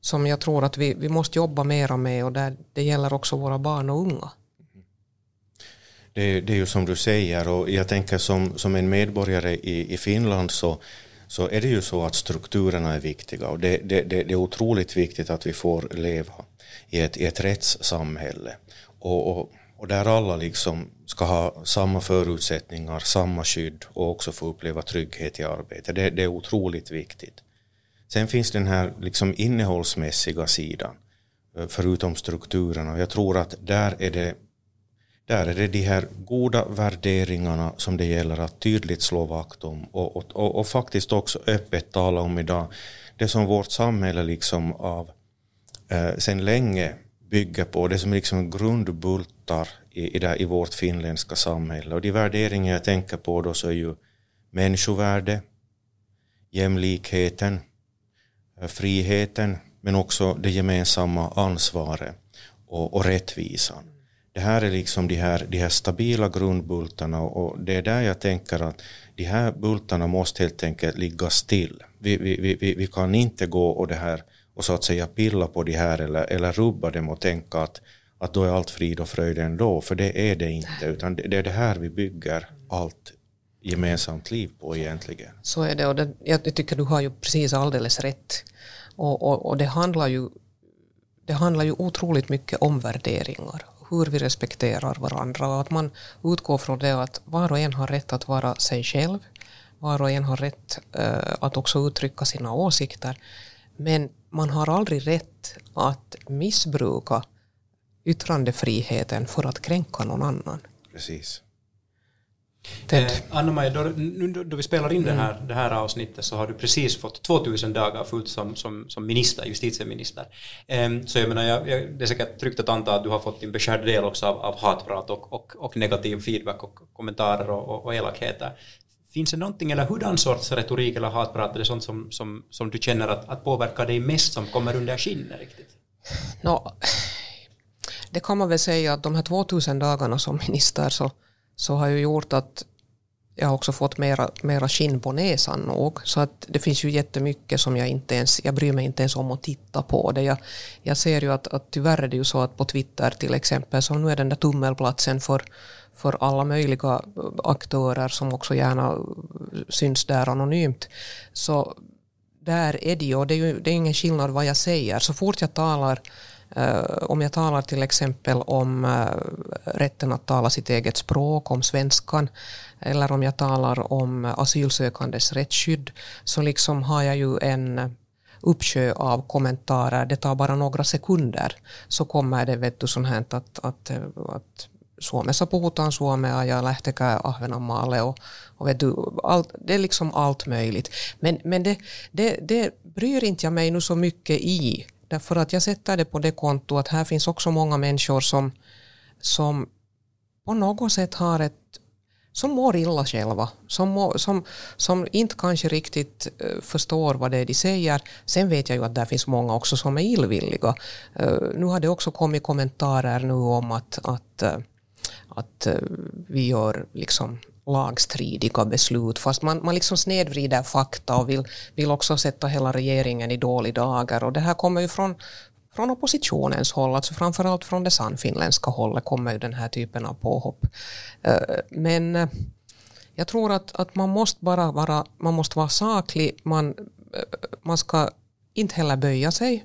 som 0.00 0.26
jag 0.26 0.40
tror 0.40 0.64
att 0.64 0.78
vi, 0.78 0.94
vi 0.94 1.08
måste 1.08 1.38
jobba 1.38 1.64
mera 1.64 1.96
med. 1.96 2.24
Och 2.24 2.32
där 2.32 2.56
det 2.72 2.82
gäller 2.82 3.12
också 3.12 3.36
våra 3.36 3.58
barn 3.58 3.90
och 3.90 4.00
unga. 4.00 4.30
Det, 6.12 6.40
det 6.40 6.52
är 6.52 6.56
ju 6.56 6.66
som 6.66 6.84
du 6.84 6.96
säger. 6.96 7.48
Och 7.48 7.70
jag 7.70 7.88
tänker 7.88 8.18
som, 8.18 8.58
som 8.58 8.76
en 8.76 8.88
medborgare 8.88 9.54
i, 9.54 9.94
i 9.94 9.96
Finland 9.96 10.50
så, 10.50 10.78
så 11.26 11.48
är 11.48 11.60
det 11.60 11.68
ju 11.68 11.82
så 11.82 12.04
att 12.04 12.14
strukturerna 12.14 12.94
är 12.94 13.00
viktiga. 13.00 13.48
Och 13.48 13.58
det, 13.58 13.80
det, 13.84 14.02
det, 14.02 14.22
det 14.22 14.34
är 14.34 14.36
otroligt 14.36 14.96
viktigt 14.96 15.30
att 15.30 15.46
vi 15.46 15.52
får 15.52 15.88
leva 15.90 16.34
i 16.90 17.00
ett, 17.00 17.16
i 17.16 17.26
ett 17.26 17.40
rättssamhälle. 17.40 18.56
Och, 18.98 19.38
och, 19.38 19.52
och 19.84 19.88
där 19.88 20.04
alla 20.04 20.36
liksom 20.36 20.90
ska 21.06 21.24
ha 21.24 21.64
samma 21.64 22.00
förutsättningar, 22.00 22.98
samma 22.98 23.44
skydd 23.44 23.84
och 23.92 24.10
också 24.10 24.32
få 24.32 24.46
uppleva 24.46 24.82
trygghet 24.82 25.40
i 25.40 25.44
arbetet. 25.44 25.94
Det, 25.94 26.10
det 26.10 26.22
är 26.22 26.26
otroligt 26.26 26.90
viktigt. 26.90 27.42
Sen 28.08 28.28
finns 28.28 28.50
den 28.50 28.66
här 28.66 28.92
liksom 29.00 29.34
innehållsmässiga 29.36 30.46
sidan, 30.46 30.96
eh, 31.56 31.66
förutom 31.68 32.16
strukturerna. 32.16 32.92
Och 32.92 32.98
jag 32.98 33.10
tror 33.10 33.36
att 33.36 33.54
där 33.60 33.96
är 33.98 34.10
det 34.10 34.34
där 35.26 35.46
är 35.46 35.54
det 35.54 35.66
de 35.66 35.82
här 35.82 36.08
goda 36.24 36.64
värderingarna 36.64 37.72
som 37.76 37.96
det 37.96 38.04
gäller 38.04 38.40
att 38.40 38.60
tydligt 38.60 39.02
slå 39.02 39.24
vakt 39.24 39.64
om 39.64 39.84
och, 39.84 40.16
och, 40.16 40.24
och, 40.32 40.54
och 40.54 40.66
faktiskt 40.66 41.12
också 41.12 41.38
öppet 41.46 41.92
tala 41.92 42.20
om 42.20 42.38
idag. 42.38 42.72
Det 43.16 43.28
som 43.28 43.46
vårt 43.46 43.70
samhälle 43.70 44.22
liksom 44.22 44.72
av 44.72 45.10
eh, 45.88 46.16
sen 46.18 46.44
länge 46.44 46.94
bygger 47.30 47.64
på, 47.64 47.88
det 47.88 47.98
som 47.98 48.12
liksom 48.12 48.50
grundbultar 48.50 49.68
i, 49.90 50.16
i, 50.16 50.18
där, 50.18 50.42
i 50.42 50.44
vårt 50.44 50.74
finländska 50.74 51.36
samhälle. 51.36 51.94
Och 51.94 52.00
de 52.00 52.10
värderingar 52.10 52.72
jag 52.72 52.84
tänker 52.84 53.16
på 53.16 53.42
då 53.42 53.54
så 53.54 53.68
är 53.68 53.72
ju 53.72 53.94
människovärde, 54.50 55.42
jämlikheten, 56.50 57.60
eh, 58.60 58.66
friheten 58.66 59.56
men 59.80 59.94
också 59.94 60.34
det 60.34 60.50
gemensamma 60.50 61.28
ansvaret 61.30 62.16
och, 62.66 62.94
och 62.94 63.04
rättvisan. 63.04 63.84
Det 64.32 64.40
här 64.40 64.62
är 64.62 64.70
liksom 64.70 65.08
de 65.08 65.14
här, 65.14 65.46
de 65.48 65.58
här 65.58 65.68
stabila 65.68 66.28
grundbultarna 66.28 67.20
och 67.20 67.60
det 67.60 67.74
är 67.74 67.82
där 67.82 68.02
jag 68.02 68.20
tänker 68.20 68.62
att 68.62 68.82
de 69.14 69.24
här 69.24 69.52
bultarna 69.52 70.06
måste 70.06 70.42
helt 70.42 70.62
enkelt 70.62 70.98
ligga 70.98 71.30
still. 71.30 71.82
Vi, 71.98 72.16
vi, 72.16 72.56
vi, 72.60 72.74
vi 72.74 72.86
kan 72.86 73.14
inte 73.14 73.46
gå 73.46 73.70
och 73.70 73.86
det 73.86 73.94
här 73.94 74.22
och 74.54 74.64
så 74.64 74.74
att 74.74 74.84
säga 74.84 75.06
pilla 75.06 75.46
på 75.46 75.62
de 75.62 75.72
här 75.72 76.00
eller, 76.00 76.32
eller 76.32 76.52
rubba 76.52 76.90
dem 76.90 77.08
och 77.08 77.20
tänka 77.20 77.58
att, 77.58 77.80
att 78.18 78.34
då 78.34 78.44
är 78.44 78.48
allt 78.48 78.70
frid 78.70 79.00
och 79.00 79.08
fröjd 79.08 79.38
ändå, 79.38 79.80
för 79.80 79.94
det 79.94 80.30
är 80.30 80.36
det 80.36 80.50
inte, 80.50 80.86
utan 80.86 81.14
det, 81.14 81.22
det 81.28 81.36
är 81.36 81.42
det 81.42 81.50
här 81.50 81.76
vi 81.76 81.90
bygger 81.90 82.50
allt 82.68 83.12
gemensamt 83.64 84.30
liv 84.30 84.50
på 84.60 84.76
egentligen. 84.76 85.30
Så 85.42 85.62
är 85.62 85.74
det 85.74 85.86
och 85.86 85.94
det, 85.94 86.08
jag 86.24 86.54
tycker 86.54 86.76
du 86.76 86.82
har 86.82 87.00
ju 87.00 87.10
precis 87.10 87.52
alldeles 87.52 88.00
rätt. 88.00 88.44
Och, 88.96 89.22
och, 89.22 89.46
och, 89.46 89.56
det, 89.56 89.64
handlar 89.64 90.08
ju, 90.08 90.28
det 91.24 91.32
handlar 91.32 91.64
ju 91.64 91.72
otroligt 91.72 92.28
mycket 92.28 92.58
om 92.62 92.80
värderingar, 92.80 93.64
hur 93.90 94.06
vi 94.06 94.18
respekterar 94.18 94.94
varandra 95.00 95.48
och 95.48 95.60
att 95.60 95.70
man 95.70 95.90
utgår 96.24 96.58
från 96.58 96.78
det 96.78 97.02
att 97.02 97.20
var 97.24 97.52
och 97.52 97.58
en 97.58 97.72
har 97.72 97.86
rätt 97.86 98.12
att 98.12 98.28
vara 98.28 98.54
sig 98.54 98.84
själv, 98.84 99.18
var 99.78 100.02
och 100.02 100.10
en 100.10 100.24
har 100.24 100.36
rätt 100.36 100.78
uh, 100.98 101.34
att 101.40 101.56
också 101.56 101.78
uttrycka 101.86 102.24
sina 102.24 102.52
åsikter, 102.52 103.18
men 103.76 104.08
man 104.34 104.50
har 104.50 104.68
aldrig 104.68 105.06
rätt 105.06 105.54
att 105.74 106.16
missbruka 106.28 107.22
yttrandefriheten 108.04 109.26
för 109.26 109.46
att 109.46 109.62
kränka 109.62 110.04
någon 110.04 110.22
annan. 110.22 110.60
Precis. 110.92 111.40
Eh, 112.92 113.12
Anna-Maja, 113.30 113.70
då, 113.70 113.82
nu 113.96 114.26
då 114.26 114.56
vi 114.56 114.62
spelar 114.62 114.92
in 114.92 115.02
mm. 115.02 115.16
det, 115.16 115.22
här, 115.22 115.40
det 115.48 115.54
här 115.54 115.70
avsnittet 115.70 116.24
så 116.24 116.36
har 116.36 116.46
du 116.46 116.54
precis 116.54 116.96
fått 116.96 117.22
2000 117.22 117.72
dagar 117.72 118.04
fullt 118.04 118.28
som, 118.28 118.56
som, 118.56 118.88
som 118.88 119.06
minister, 119.06 119.44
justitieminister. 119.44 120.26
Eh, 120.66 120.90
så 121.06 121.18
jag 121.18 121.28
menar, 121.28 121.42
jag, 121.42 121.68
jag, 121.68 121.98
det 121.98 122.04
är 122.04 122.06
säkert 122.06 122.40
tryggt 122.40 122.60
att 122.60 122.68
anta 122.68 122.94
att 122.94 123.02
du 123.02 123.08
har 123.08 123.18
fått 123.18 123.40
din 123.40 123.52
beskärda 123.52 123.84
del 123.84 124.04
också 124.04 124.26
av, 124.26 124.36
av 124.36 124.58
hatprat 124.58 125.10
och, 125.10 125.32
och, 125.32 125.52
och 125.56 125.76
negativ 125.76 126.20
feedback 126.20 126.62
och 126.62 126.78
kommentarer 126.92 127.50
och, 127.50 127.68
och, 127.68 127.84
och 127.84 127.94
elakheter. 127.94 128.52
Finns 129.14 129.30
det 129.30 129.36
någonting, 129.36 129.70
eller 129.70 129.86
hurdan 129.86 130.18
sorts 130.18 130.52
retorik 130.52 130.96
eller 130.96 131.08
hatprat 131.08 131.54
eller 131.54 131.64
sånt 131.64 131.84
som, 131.84 132.10
som, 132.10 132.44
som 132.50 132.70
du 132.70 132.78
känner 132.78 133.08
att, 133.08 133.28
att 133.28 133.44
påverkar 133.44 133.86
dig 133.86 134.00
mest 134.00 134.32
som 134.32 134.46
kommer 134.46 134.76
under 134.76 134.98
skinnet 134.98 135.40
riktigt? 135.40 135.68
No, 136.42 136.72
det 138.10 138.20
kan 138.20 138.38
man 138.38 138.48
väl 138.48 138.58
säga 138.58 138.92
att 138.92 139.02
de 139.02 139.14
här 139.14 139.22
2000 139.22 139.78
dagarna 139.78 140.18
som 140.18 140.40
minister 140.48 140.88
så 140.88 141.10
så 141.56 141.74
har 141.74 141.86
ju 141.86 141.98
gjort 141.98 142.32
att 142.32 142.64
jag 143.36 143.46
har 143.46 143.54
också 143.54 143.72
fått 143.72 143.98
mera, 143.98 144.30
mera 144.42 144.68
skinn 144.68 145.00
på 145.00 145.12
näsan 145.12 145.60
nog. 145.60 146.00
Så 146.04 146.20
att 146.20 146.46
det 146.48 146.58
finns 146.58 146.84
ju 146.84 146.90
jättemycket 146.90 147.60
som 147.60 147.76
jag 147.76 147.88
inte 147.88 148.14
ens, 148.14 148.44
jag 148.44 148.54
bryr 148.54 148.72
mig 148.72 148.84
inte 148.84 149.02
ens 149.02 149.16
om 149.16 149.30
att 149.30 149.42
titta 149.42 149.82
på 149.82 150.12
det. 150.12 150.22
Jag, 150.22 150.38
jag 150.82 150.96
ser 150.96 151.20
ju 151.20 151.32
att, 151.32 151.46
att 151.46 151.70
tyvärr 151.70 152.02
är 152.02 152.08
det 152.08 152.16
ju 152.16 152.24
så 152.24 152.40
att 152.40 152.56
på 152.56 152.64
Twitter 152.64 153.10
till 153.10 153.34
exempel, 153.34 153.82
så 153.82 153.94
nu 153.94 154.10
är 154.10 154.16
den 154.16 154.28
där 154.28 154.36
tummelplatsen 154.36 155.20
för, 155.20 155.42
för 155.96 156.16
alla 156.20 156.44
möjliga 156.44 157.02
aktörer 157.44 158.08
som 158.08 158.34
också 158.34 158.54
gärna 158.54 158.98
syns 159.68 160.04
där 160.04 160.28
anonymt. 160.28 160.88
Så 161.32 161.74
där 162.40 162.84
är 162.84 162.96
det 162.96 163.04
ju, 163.04 163.24
det 163.24 163.34
är 163.34 163.38
ju 163.38 163.60
det 163.60 163.70
är 163.70 163.74
ingen 163.74 163.94
skillnad 163.94 164.30
vad 164.30 164.44
jag 164.44 164.56
säger. 164.56 164.98
Så 164.98 165.14
fort 165.14 165.40
jag 165.40 165.54
talar 165.54 166.00
Eh, 166.56 166.96
om 167.02 167.20
jag 167.20 167.32
talar 167.32 167.62
till 167.62 167.82
exempel 167.82 168.36
om 168.36 168.84
eh, 168.84 169.06
rätten 169.64 170.12
att 170.12 170.26
tala 170.26 170.50
sitt 170.50 170.70
eget 170.70 170.96
språk, 170.96 171.50
om 171.50 171.62
svenskan, 171.62 172.28
eller 172.80 173.12
om 173.12 173.22
jag 173.22 173.36
talar 173.36 173.92
om 173.92 174.24
asylsökandes 174.24 175.32
rättsskydd, 175.32 175.90
så 176.24 176.42
liksom 176.42 176.82
har 176.82 177.02
jag 177.02 177.16
ju 177.16 177.38
en 177.38 177.96
uppsjö 178.40 178.92
av 178.92 179.26
kommentarer. 179.26 180.06
Det 180.06 180.16
tar 180.16 180.34
bara 180.34 180.56
några 180.56 180.84
sekunder 180.84 181.56
så 181.88 182.04
kommer 182.04 182.46
det 182.46 182.56
vet 182.56 182.80
du, 182.80 182.86
sånt 182.86 183.08
här 183.08 183.20
att, 183.20 183.34
att, 183.34 183.60
att, 183.62 183.90
att 184.16 184.68
Suomessa 184.98 185.46
puhutaan 185.46 185.92
suomea 185.92 186.44
ja 186.44 186.64
lähtekää 186.64 187.20
Ahvenanmaalle 187.24 188.02
och, 188.02 188.16
och 188.60 188.66
vet 188.66 188.80
du, 188.80 188.94
allt, 189.22 189.48
det 189.68 189.74
är 189.74 189.78
liksom 189.78 190.10
allt 190.14 190.46
möjligt. 190.46 190.90
Men, 191.20 191.38
men 191.44 191.64
det, 191.64 191.78
det, 192.12 192.38
det 192.48 192.74
bryr 192.94 193.24
inte 193.24 193.46
jag 193.46 193.52
mig 193.52 193.70
nu 193.70 193.80
så 193.80 193.96
mycket 193.96 194.40
i 194.40 194.86
därför 195.08 195.36
att 195.36 195.52
jag 195.52 195.62
sätter 195.62 195.96
det 195.96 196.04
på 196.04 196.18
det 196.18 196.30
konto 196.30 196.78
att 196.78 196.88
här 196.88 197.04
finns 197.04 197.28
också 197.28 197.50
många 197.50 197.78
människor 197.78 198.20
som, 198.20 198.52
som 199.20 199.66
på 200.44 200.54
något 200.54 200.92
sätt 200.92 201.14
har 201.14 201.40
ett 201.40 201.80
som 202.32 202.50
mår 202.50 202.76
illa 202.76 203.04
själva, 203.04 203.48
som, 203.66 204.12
som, 204.16 204.44
som 204.76 205.06
inte 205.12 205.34
kanske 205.38 205.68
riktigt 205.68 206.28
eh, 206.38 206.60
förstår 206.60 207.14
vad 207.14 207.30
det 207.30 207.36
är 207.36 207.44
de 207.44 207.54
säger. 207.54 208.02
Sen 208.24 208.48
vet 208.48 208.68
jag 208.68 208.76
ju 208.76 208.84
att 208.84 208.94
det 208.94 209.06
finns 209.06 209.26
många 209.26 209.54
också 209.54 209.76
som 209.76 209.98
är 209.98 210.02
illvilliga. 210.02 210.74
Eh, 211.14 211.38
nu 211.54 211.66
har 211.66 211.80
det 211.80 211.88
också 211.88 212.10
kommit 212.10 212.42
kommentarer 212.42 213.20
nu 213.20 213.32
om 213.32 213.72
att, 213.72 213.98
att, 214.02 214.42
eh, 214.42 214.56
att 215.34 215.66
eh, 215.66 215.74
vi 216.28 216.46
gör 216.46 216.86
liksom 216.92 217.38
lagstridiga 217.66 218.64
beslut 218.64 219.18
fast 219.18 219.42
man, 219.42 219.60
man 219.64 219.74
liksom 219.74 219.96
snedvrider 219.96 220.62
fakta 220.62 221.16
och 221.16 221.28
vill, 221.28 221.44
vill 221.74 221.90
också 221.90 222.16
sätta 222.16 222.46
hela 222.46 222.72
regeringen 222.72 223.30
i 223.30 223.36
dålig 223.36 223.74
dagar 223.74 224.24
och 224.24 224.32
det 224.32 224.40
här 224.40 224.54
kommer 224.54 224.80
ju 224.80 224.88
från, 224.88 225.14
från 225.74 225.90
oppositionens 225.90 226.72
håll, 226.72 226.94
alltså 226.94 227.14
framförallt 227.14 227.64
från 227.64 227.84
det 227.84 227.90
sannfinländska 227.90 228.70
hållet 228.70 229.04
kommer 229.04 229.32
ju 229.32 229.38
den 229.38 229.54
här 229.54 229.68
typen 229.68 230.06
av 230.06 230.14
påhopp. 230.14 230.66
Eh, 231.22 231.56
men 231.70 232.16
eh, 232.16 232.28
jag 233.14 233.26
tror 233.26 233.52
att, 233.52 233.74
att 233.74 233.94
man 233.94 234.08
måste 234.08 234.44
bara 234.44 234.72
vara, 234.72 235.04
man 235.18 235.34
måste 235.34 235.58
vara 235.58 235.68
saklig, 235.68 236.36
man, 236.42 236.74
man 237.62 237.78
ska 237.78 238.10
inte 238.54 238.74
heller 238.74 238.96
böja 238.96 239.32
sig. 239.32 239.64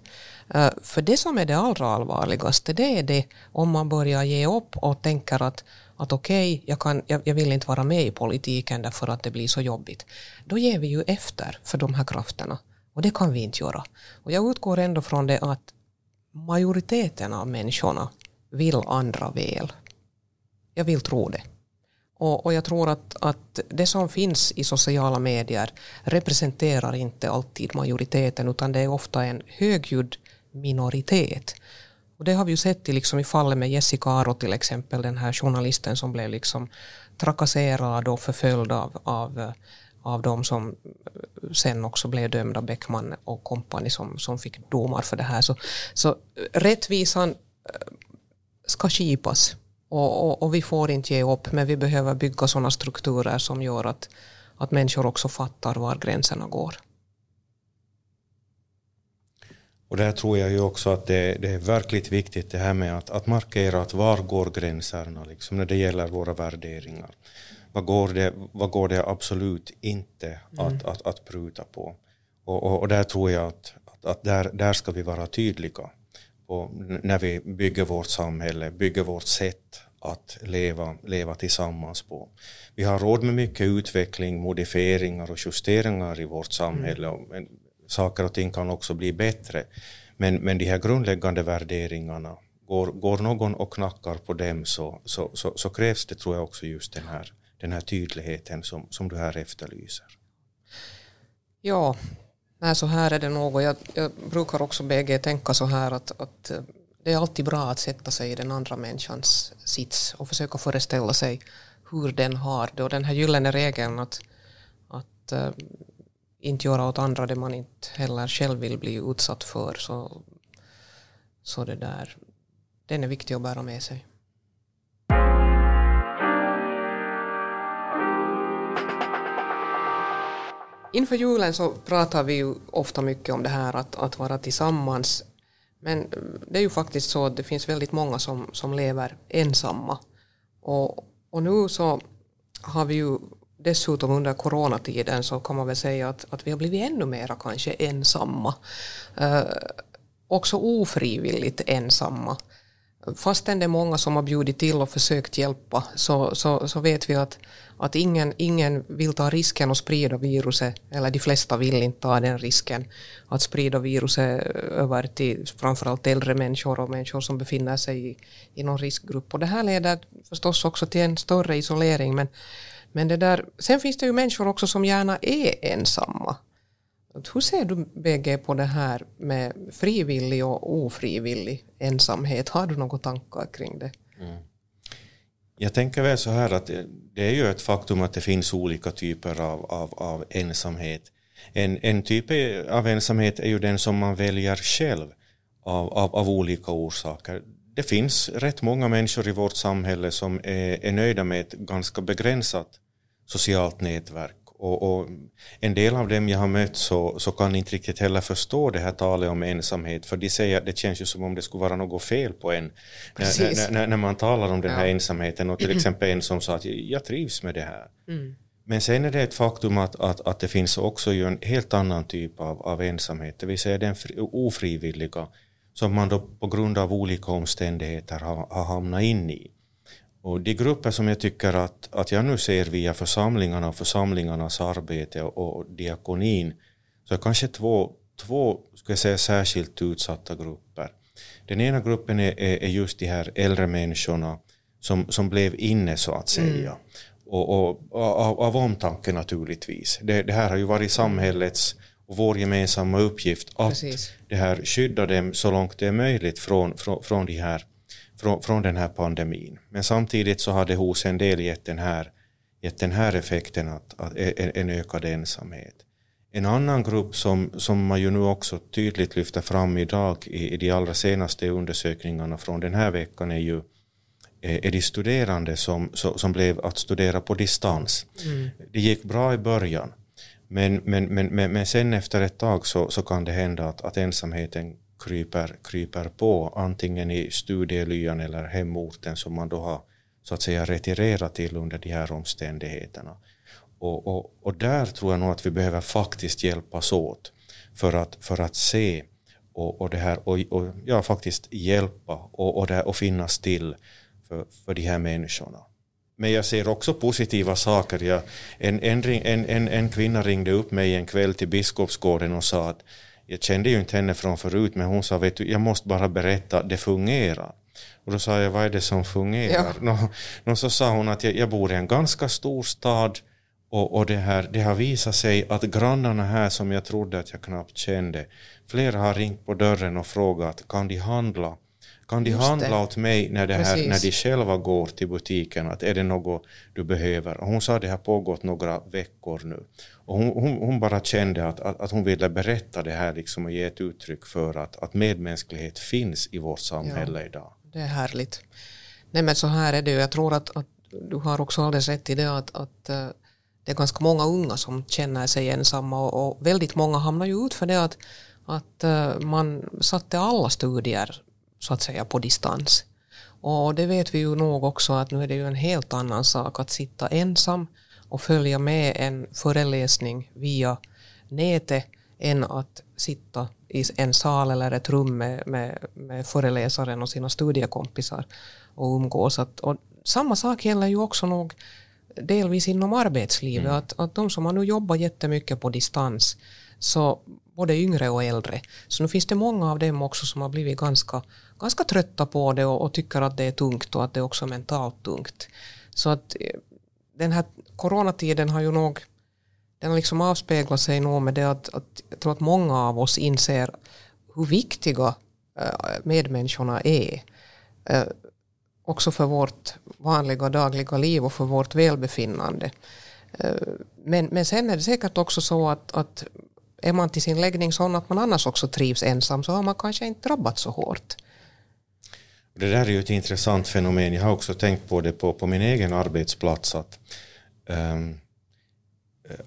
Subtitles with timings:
[0.53, 4.47] Eh, för det som är det allra allvarligaste, det är det om man börjar ge
[4.47, 5.63] upp och tänker att,
[5.97, 9.31] att okej, okay, jag, jag, jag vill inte vara med i politiken därför att det
[9.31, 10.05] blir så jobbigt.
[10.45, 12.57] Då ger vi ju efter för de här krafterna.
[12.93, 13.83] Och det kan vi inte göra.
[14.23, 15.73] Och jag utgår ändå från det att
[16.31, 18.09] majoriteten av människorna
[18.51, 19.73] vill andra väl.
[20.73, 21.41] Jag vill tro det.
[22.19, 27.75] Och, och jag tror att, att det som finns i sociala medier representerar inte alltid
[27.75, 30.15] majoriteten utan det är ofta en högljudd
[30.51, 31.55] minoritet.
[32.17, 35.01] Och det har vi ju sett i, liksom, i fallet med Jessica Aro till exempel,
[35.01, 36.69] den här journalisten som blev liksom
[37.17, 39.53] trakasserad och förföljd av, av
[40.01, 40.75] av de som
[41.53, 45.41] sen också blev dömda, Beckman och kompani som, som fick domar för det här.
[45.41, 45.55] Så,
[45.93, 46.15] så
[46.53, 47.35] rättvisan eh,
[48.65, 49.55] ska skipas
[49.89, 53.61] och, och, och, vi får inte ge upp men vi behöver bygga sådana strukturer som
[53.61, 54.09] gör att,
[54.57, 56.75] att människor också fattar var gränserna går.
[59.89, 62.97] Och där tror jag ju också att det, det, är verkligt viktigt det här med
[62.97, 67.15] att, att markera att var går gränserna liksom, när det gäller våra värderingar
[67.71, 70.65] vad går det, vad går det absolut inte mm.
[70.65, 71.95] att, att, att pruta på?
[72.45, 75.89] Och, och, och, där tror jag att, att, att, där, där ska vi vara tydliga
[76.47, 76.71] på,
[77.03, 82.29] när vi bygger vårt samhälle, bygger vårt sätt att leva, leva tillsammans på.
[82.75, 87.07] Vi har råd med mycket utveckling, modifieringar och justeringar i vårt samhälle.
[87.07, 87.47] Mm.
[87.89, 89.65] Saker och ting kan också bli bättre.
[90.17, 95.31] Men, men de här grundläggande värderingarna, går, går någon och knackar på dem så, så,
[95.33, 99.09] så, så krävs det tror jag också just den här den här tydligheten som, som
[99.09, 100.05] du här efterlyser?
[101.61, 101.95] Ja,
[102.59, 103.61] nej, så här är det nog.
[103.61, 106.61] Jag, jag brukar också bägge tänka så här att, att eh,
[107.03, 111.13] det är alltid bra att sätta sig i den andra människans sits och försöka föreställa
[111.13, 111.39] sig
[111.91, 112.83] hur den har det.
[112.83, 114.21] Och den här gyllene regeln att,
[114.87, 115.49] att eh,
[116.39, 119.73] inte göra åt andra det man inte heller själv vill bli utsatt för.
[119.73, 120.21] Så,
[121.43, 122.17] så det där,
[122.85, 124.05] den är viktig att bära med sig.
[130.93, 135.23] Inför julen så pratar vi ju ofta mycket om det här att, att vara tillsammans.
[135.79, 136.09] Men
[136.47, 139.99] det är ju faktiskt så att det finns väldigt många som, som lever ensamma.
[140.61, 142.01] Och, och nu så
[142.61, 143.17] har vi ju
[143.59, 147.35] dessutom under coronatiden så kan man väl säga att, att vi har blivit ännu mera
[147.35, 148.55] kanske ensamma.
[149.17, 149.41] Eh,
[150.27, 152.37] också ofrivilligt ensamma.
[153.15, 157.09] Fastän det är många som har bjudit till och försökt hjälpa så, så, så vet
[157.09, 157.37] vi att
[157.81, 162.19] att ingen, ingen vill ta risken att sprida viruset, eller de flesta vill inte ta
[162.19, 162.85] den risken,
[163.27, 168.17] att sprida viruset över till framförallt äldre människor och människor som befinner sig i,
[168.55, 169.33] i någon riskgrupp.
[169.33, 169.99] Och det här leder
[170.29, 172.15] förstås också till en större isolering.
[172.15, 172.27] Men,
[172.91, 176.37] men det där, sen finns det ju människor också som gärna är ensamma.
[177.33, 182.49] Hur ser du bägge på det här med frivillig och ofrivillig ensamhet?
[182.49, 183.91] Har du några tankar kring det?
[184.19, 184.43] Mm.
[185.57, 186.71] Jag tänker väl så här att
[187.13, 191.01] det är ju ett faktum att det finns olika typer av, av, av ensamhet.
[191.53, 192.25] En, en typ
[192.69, 195.11] av ensamhet är ju den som man väljer själv
[195.63, 197.41] av, av, av olika orsaker.
[197.79, 202.01] Det finns rätt många människor i vårt samhälle som är, är nöjda med ett ganska
[202.01, 202.67] begränsat
[203.25, 204.35] socialt nätverk.
[204.45, 205.07] Och, och,
[205.59, 208.79] en del av dem jag har mött så, så kan inte riktigt heller förstå det
[208.79, 211.61] här talet om ensamhet för de säger att det känns ju som om det skulle
[211.61, 212.71] vara något fel på en
[213.17, 215.49] när, när, när, man talar om den här ensamheten.
[215.49, 217.87] Och till exempel en som sa att jag trivs med det här.
[218.07, 218.35] Mm.
[218.63, 221.73] Men sen är det ett faktum att, att, att det finns också ju en helt
[221.73, 225.27] annan typ av, av ensamhet, det vill säga den fri, ofrivilliga
[225.79, 229.51] som man då på grund av olika omständigheter har, har hamnat in i.
[230.21, 234.61] Och de grupper som jag tycker att, att jag nu ser via församlingarna och församlingarnas
[234.61, 236.53] arbete och, och diakonin
[237.05, 240.91] så är kanske två, två ska jag säga, särskilt utsatta grupper.
[241.47, 244.39] Den ena gruppen är, är, just de här äldre människorna
[244.79, 246.71] som, som blev inne så att säga.
[246.71, 246.83] Mm.
[247.25, 249.99] Och, och, och, av, av omtanke naturligtvis.
[250.01, 251.75] Det, det, här har ju varit samhällets
[252.09, 254.11] och vår gemensamma uppgift att Precis.
[254.27, 257.65] det här skydda dem så långt det är möjligt från, från, från, de här,
[258.21, 259.59] från, från den här pandemin.
[259.69, 262.11] Men samtidigt så har det hos en del gett den här,
[262.61, 265.75] gett den här effekten att, att en ökad ensamhet.
[266.31, 270.57] En annan grupp som, som man ju nu också tydligt lyfter fram idag i, i
[270.57, 273.61] de allra senaste undersökningarna från den här veckan är ju
[274.41, 278.05] är de studerande som, som blev att studera på distans.
[278.25, 278.49] Mm.
[278.71, 279.93] Det gick bra i början
[280.51, 283.81] men, men, men, men, men sen efter ett tag så, så kan det hända att,
[283.81, 289.81] att ensamheten kryper, kryper på antingen i studielyan eller hemorten som man då har
[290.23, 293.17] så att säga retirerat till under de här omständigheterna.
[293.79, 297.33] Och, och, och där tror jag nog att vi behöver faktiskt hjälpas åt
[297.75, 299.03] för att, för att se
[299.53, 303.75] och, och, det här, och, och ja, faktiskt hjälpa och, och, det, och finnas till
[304.27, 305.59] för, för de här människorna.
[306.21, 308.03] Men jag ser också positiva saker.
[308.03, 308.21] Jag,
[308.57, 309.05] en, en,
[309.45, 312.79] en, en, kvinna ringde upp mig en kväll till Biskopsgården och sa att
[313.25, 316.09] jag kände ju inte henne från förut men hon sa vet du, jag måste bara
[316.09, 317.51] berätta, det fungerar.
[318.05, 319.73] Och då sa jag, vad är det som fungerar?
[319.81, 320.09] Ja.
[320.43, 323.19] Nå så sa hon att jag, jag bor i en ganska stor stad
[323.69, 327.31] och, och det, här, det har visat sig att grannarna här som jag trodde att
[327.31, 328.25] jag knappt kände,
[328.67, 331.57] flera har ringt på dörren och frågat kan de handla?
[332.09, 332.83] Kan de Just handla det.
[332.83, 335.67] åt mig när, det här, när de själva går till butiken?
[335.67, 337.37] Att är det något du behöver?
[337.37, 339.63] Och hon sa att det har pågått några veckor nu.
[340.05, 343.45] Och hon, hon, hon bara kände att, att, att, hon ville berätta det här liksom
[343.45, 347.53] och ge ett uttryck för att, att medmänsklighet finns i vårt samhälle ja, idag.
[347.73, 348.41] Det är härligt.
[349.11, 350.67] Nej men så här är det Jag tror att, att
[351.09, 353.07] du har också alldeles rätt i det att, att eh,
[353.63, 357.45] det är ganska många unga som känner sig ensamma och, och väldigt många hamnar ju
[357.45, 357.97] ut för det att,
[358.45, 361.21] att eh, man satte alla studier
[361.59, 362.85] så att säga på distans.
[363.41, 366.23] Och det vet vi ju nog också att nu är det ju en helt annan
[366.23, 367.67] sak att sitta ensam
[368.09, 370.77] och följa med en föreläsning via
[371.29, 371.85] nätet
[372.19, 377.29] än att sitta i en sal eller ett rum med, med, med föreläsaren och sina
[377.29, 378.25] studiekompisar
[378.75, 379.39] och umgås.
[379.39, 381.53] Att, och samma sak gäller ju också nog
[382.15, 383.65] delvis inom arbetslivet.
[383.65, 383.77] Mm.
[383.77, 386.37] Att, att de som har nu jobbat jättemycket på distans
[386.79, 387.19] så
[387.59, 388.61] både yngre och äldre.
[388.87, 391.21] Så nu finns det många av dem också som har blivit ganska,
[391.59, 394.23] ganska trötta på det och, och tycker att det är tungt och att det är
[394.23, 395.47] också mentalt tungt.
[395.89, 396.59] Så att eh,
[397.17, 397.43] den här
[397.75, 398.99] coronatiden har ju nog
[399.79, 402.99] den har liksom avspeglat sig nog med det att, att jag tror att många av
[402.99, 403.75] oss inser
[404.35, 405.15] hur viktiga
[405.59, 407.23] eh, medmänniskorna är.
[407.85, 408.03] Eh,
[408.85, 412.71] också för vårt vanliga dagliga liv och för vårt välbefinnande.
[414.03, 416.23] Men, men sen är det säkert också så att, att
[416.81, 419.75] är man till sin läggning sån att man annars också trivs ensam så har man
[419.75, 421.15] kanske inte drabbats så hårt.
[422.59, 424.13] Det där är ju ett intressant fenomen.
[424.13, 426.75] Jag har också tänkt på det på, på min egen arbetsplats.
[426.75, 426.99] att
[427.65, 428.19] um,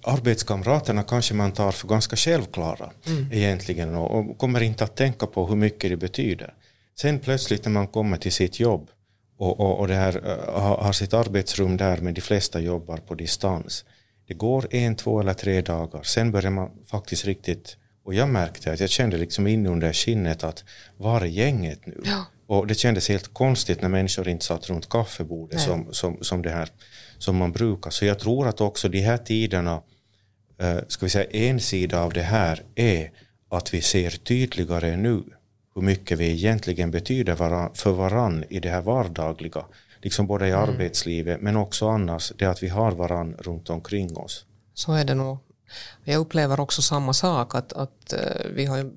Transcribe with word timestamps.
Arbetskamraterna 0.03 1.03
kanske 1.03 1.33
man 1.33 1.51
tar 1.51 1.71
för 1.71 1.87
ganska 1.87 2.15
självklara 2.15 2.91
mm. 3.05 3.31
egentligen 3.31 3.95
och, 3.95 4.19
och, 4.19 4.37
kommer 4.37 4.61
inte 4.61 4.83
att 4.83 4.95
tänka 4.95 5.27
på 5.27 5.45
hur 5.45 5.55
mycket 5.55 5.89
det 5.89 5.97
betyder. 5.97 6.53
Sen 6.99 7.19
plötsligt 7.19 7.65
när 7.65 7.71
man 7.71 7.87
kommer 7.87 8.17
till 8.17 8.31
sitt 8.31 8.59
jobb 8.59 8.89
och, 9.37 9.59
och, 9.59 9.79
och 9.79 9.87
det 9.87 9.95
här, 9.95 10.17
uh, 10.17 10.83
har 10.83 10.93
sitt 10.93 11.13
arbetsrum 11.13 11.77
där 11.77 11.97
men 11.97 12.13
de 12.13 12.21
flesta 12.21 12.59
jobbar 12.59 12.97
på 12.97 13.15
distans 13.15 13.85
det 14.27 14.33
går 14.33 14.67
en, 14.71 14.95
två 14.95 15.19
eller 15.19 15.33
tre 15.33 15.61
dagar. 15.61 16.03
Sen 16.03 16.31
börjar 16.31 16.51
man 16.51 16.71
faktiskt 16.85 17.25
riktigt 17.25 17.77
och 18.03 18.13
jag 18.13 18.29
märkte 18.29 18.73
att 18.73 18.79
jag 18.79 18.89
kände 18.89 19.17
liksom 19.17 19.47
in 19.47 19.67
under 19.67 19.93
skinnet 19.93 20.43
att 20.43 20.63
var 20.97 21.21
är 21.21 21.25
gänget 21.25 21.85
nu? 21.85 22.01
Ja. 22.05 22.25
Och 22.47 22.67
det 22.67 22.75
kändes 22.75 23.09
helt 23.09 23.33
konstigt 23.33 23.81
när 23.81 23.89
människor 23.89 24.27
inte 24.27 24.45
satt 24.45 24.69
runt 24.69 24.89
kaffebordet 24.89 25.61
som, 25.61 25.93
som, 25.93 26.17
som 26.21 26.41
det 26.41 26.49
här 26.49 26.69
som 27.17 27.35
man 27.37 27.51
brukar. 27.51 27.89
Så 27.89 28.05
jag 28.05 28.19
tror 28.19 28.47
att 28.47 28.61
också 28.61 28.89
de 28.89 29.01
här 29.01 29.17
tiderna, 29.17 29.81
eh, 30.59 30.77
ska 30.87 31.05
vi 31.05 31.09
säga 31.09 31.49
en 31.49 31.59
sida 31.59 32.01
av 32.01 32.13
det 32.13 32.21
här 32.21 32.63
är 32.75 33.11
att 33.49 33.73
vi 33.73 33.81
ser 33.81 34.09
tydligare 34.09 34.97
nu 34.97 35.23
hur 35.75 35.81
mycket 35.81 36.19
vi 36.19 36.31
egentligen 36.31 36.91
betyder 36.91 37.35
varann, 37.35 37.71
för 37.73 37.91
varann 37.91 38.43
i 38.49 38.59
det 38.59 38.69
här 38.69 38.81
vardagliga 38.81 39.65
liksom 40.03 40.27
både 40.27 40.47
i 40.47 40.51
mm. 40.51 40.63
arbetslivet 40.63 41.41
men 41.41 41.57
också 41.57 41.89
annars, 41.89 42.31
det 42.35 42.45
att 42.45 42.63
vi 42.63 42.67
har 42.67 42.91
varann 42.91 43.35
runt 43.39 43.69
omkring 43.69 44.17
oss. 44.17 44.45
Så 44.73 44.93
är 44.93 45.05
det 45.05 45.15
nog. 45.15 45.37
Jag 46.03 46.19
upplever 46.19 46.59
också 46.59 46.81
samma 46.81 47.13
sak, 47.13 47.55
att, 47.55 47.73
att 47.73 48.13
eh, 48.13 48.45
vi 48.53 48.65
har 48.65 48.77
ju, 48.77 48.91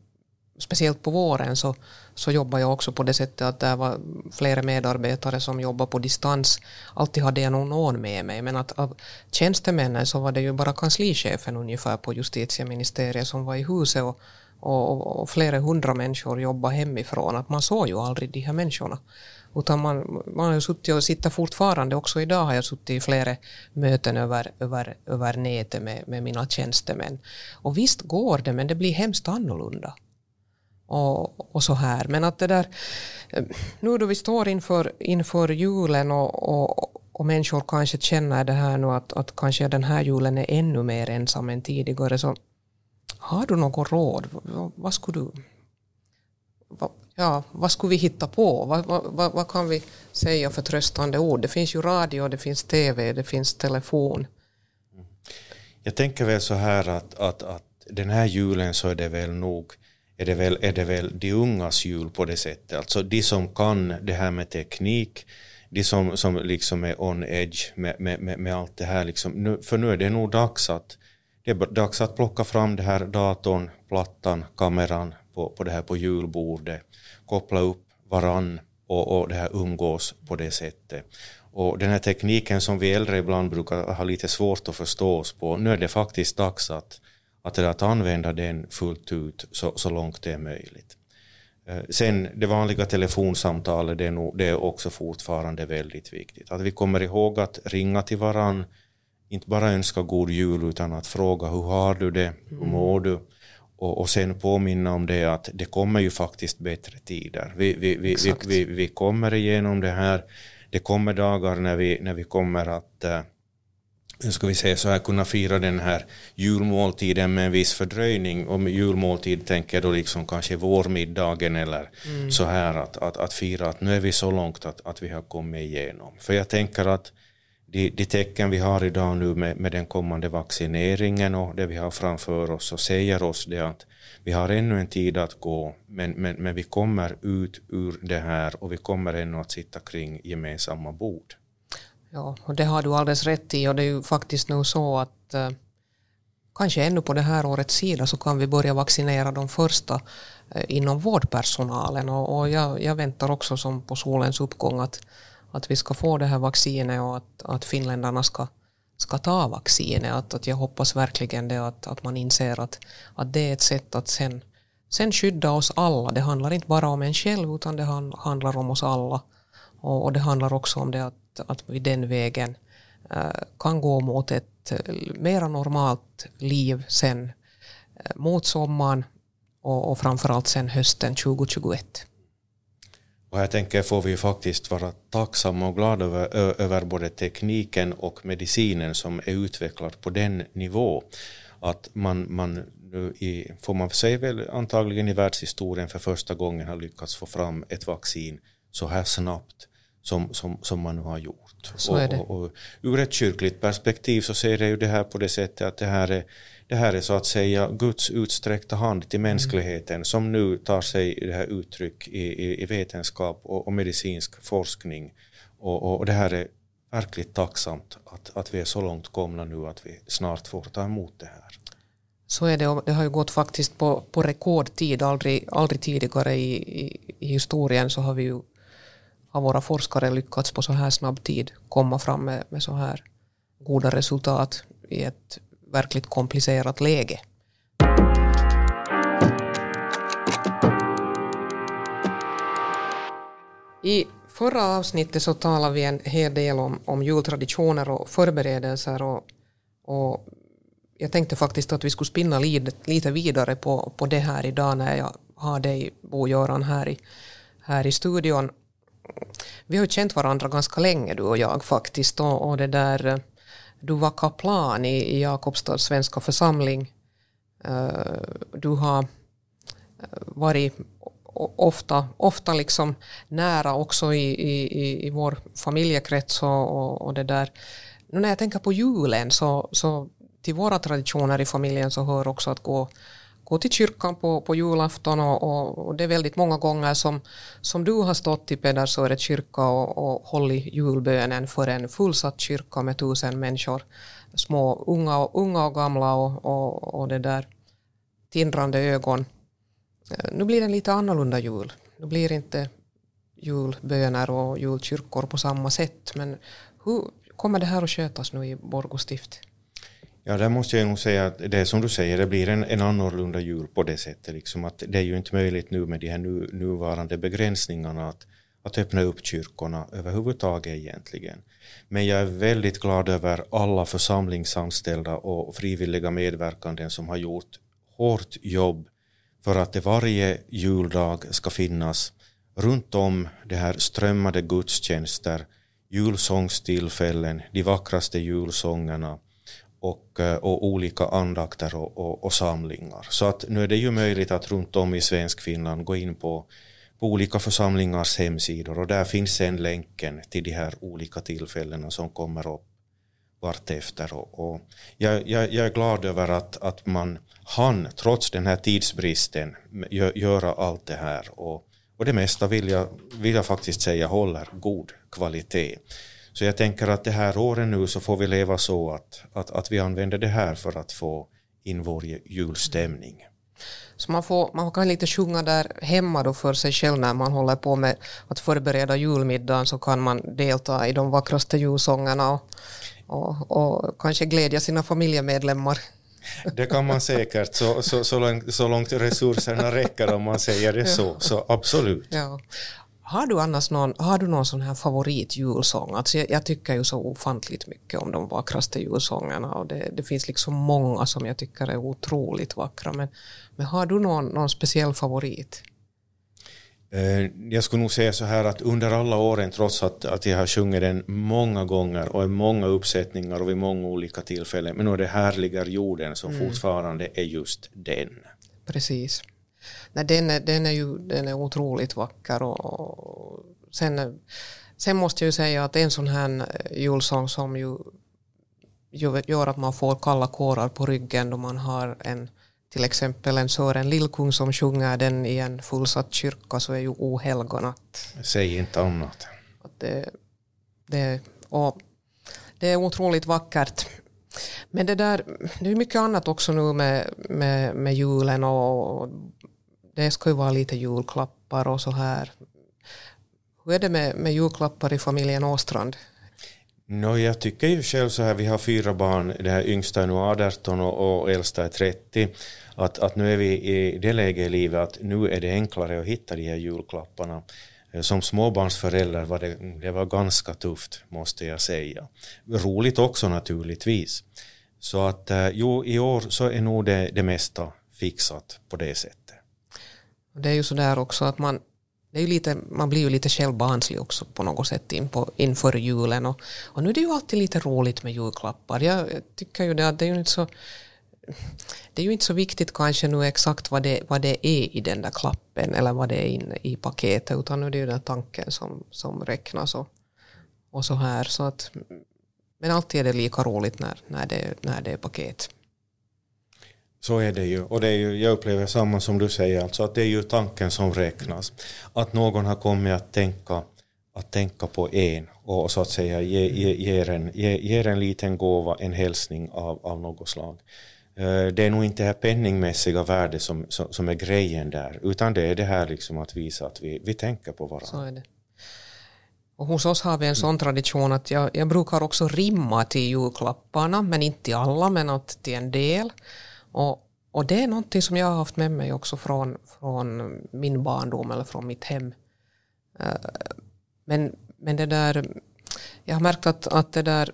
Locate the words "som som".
65.85-66.37, 200.07-200.59, 200.35-200.81, 286.95-287.85, 498.51-499.25, 523.43-523.93, 523.69-524.09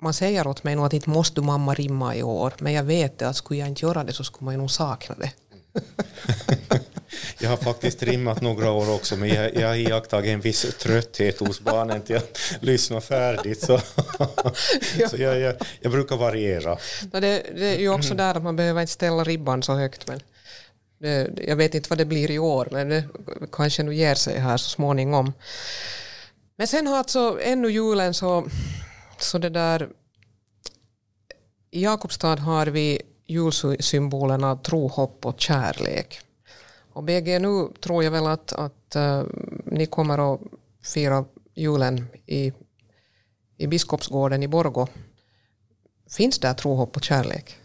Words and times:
man 0.00 0.14
säger 0.14 0.46
åt 0.46 0.64
mig 0.64 0.76
nog 0.76 0.86
att 0.86 0.92
inte 0.92 1.10
måste 1.10 1.40
du 1.40 1.44
mamma 1.44 1.74
rimma 1.74 2.16
i 2.16 2.22
år, 2.22 2.52
men 2.58 2.72
jag 2.72 2.84
vet 2.84 3.22
att 3.22 3.36
skulle 3.36 3.60
jag 3.60 3.68
inte 3.68 3.86
göra 3.86 4.04
det 4.04 4.12
så 4.12 4.24
skulle 4.24 4.44
man 4.44 4.54
ju 4.54 4.58
nog 4.58 4.70
sakna 4.70 5.14
det. 5.14 5.32
Jag 7.42 7.50
har 7.50 7.56
faktiskt 7.56 8.02
rimmat 8.02 8.40
några 8.40 8.70
år 8.70 8.94
också, 8.94 9.16
men 9.16 9.28
jag, 9.28 9.54
jag 9.54 9.68
har 9.68 9.74
iakttagit 9.74 10.30
en 10.30 10.40
viss 10.40 10.76
trötthet 10.78 11.38
hos 11.40 11.60
barnen 11.60 12.02
till 12.02 12.16
att 12.16 12.38
lyssna 12.60 13.00
färdigt. 13.00 13.60
Så, 13.60 13.80
ja. 14.98 15.08
så 15.08 15.16
jag, 15.16 15.40
jag, 15.40 15.54
jag, 15.80 15.92
brukar 15.92 16.16
variera. 16.16 16.78
det, 17.10 17.20
det, 17.20 17.66
är 17.66 17.78
ju 17.78 17.88
också 17.88 18.14
där 18.14 18.34
att 18.34 18.42
man 18.42 18.56
behöver 18.56 18.80
inte 18.80 18.92
ställa 18.92 19.24
ribban 19.24 19.62
så 19.62 19.74
högt. 19.74 20.08
Men 20.08 20.20
det, 20.98 21.30
jag 21.46 21.56
vet 21.56 21.74
inte 21.74 21.88
vad 21.88 21.98
det 21.98 22.04
blir 22.04 22.30
i 22.30 22.38
år, 22.38 22.68
men 22.70 22.88
det 22.88 23.04
kanske 23.52 23.82
nu 23.82 23.94
ger 23.94 24.14
sig 24.14 24.38
här 24.38 24.56
så 24.56 24.70
småningom. 24.70 25.32
Men 26.56 26.66
sen 26.66 26.86
har 26.86 26.98
alltså 26.98 27.38
ännu 27.42 27.68
julen 27.68 28.14
så, 28.14 28.46
så 29.18 29.38
det 29.38 29.50
där 29.50 29.88
i 31.70 31.82
Jakobstad 31.82 32.36
har 32.36 32.66
vi 32.66 33.02
julsymbolerna 33.26 34.56
tro, 34.56 34.88
hopp 34.88 35.26
och 35.26 35.40
kärlek. 35.40 36.20
Och 36.92 37.02
BG, 37.02 37.38
nu 37.38 37.68
tror 37.80 38.04
jag 38.04 38.10
väl 38.10 38.26
att, 38.26 38.52
att 38.52 38.96
äh, 38.96 39.22
ni 39.64 39.86
kommer 39.86 40.34
att 40.34 40.40
fira 40.94 41.24
julen 41.54 42.06
i, 42.26 42.52
i 43.58 43.66
Biskopsgården 43.66 44.42
i 44.42 44.48
Borgå. 44.48 44.88
Finns 46.10 46.38
där 46.38 46.54
tro, 46.54 46.74
hopp 46.74 46.96
och 46.96 47.04
kärlek? 47.04 47.56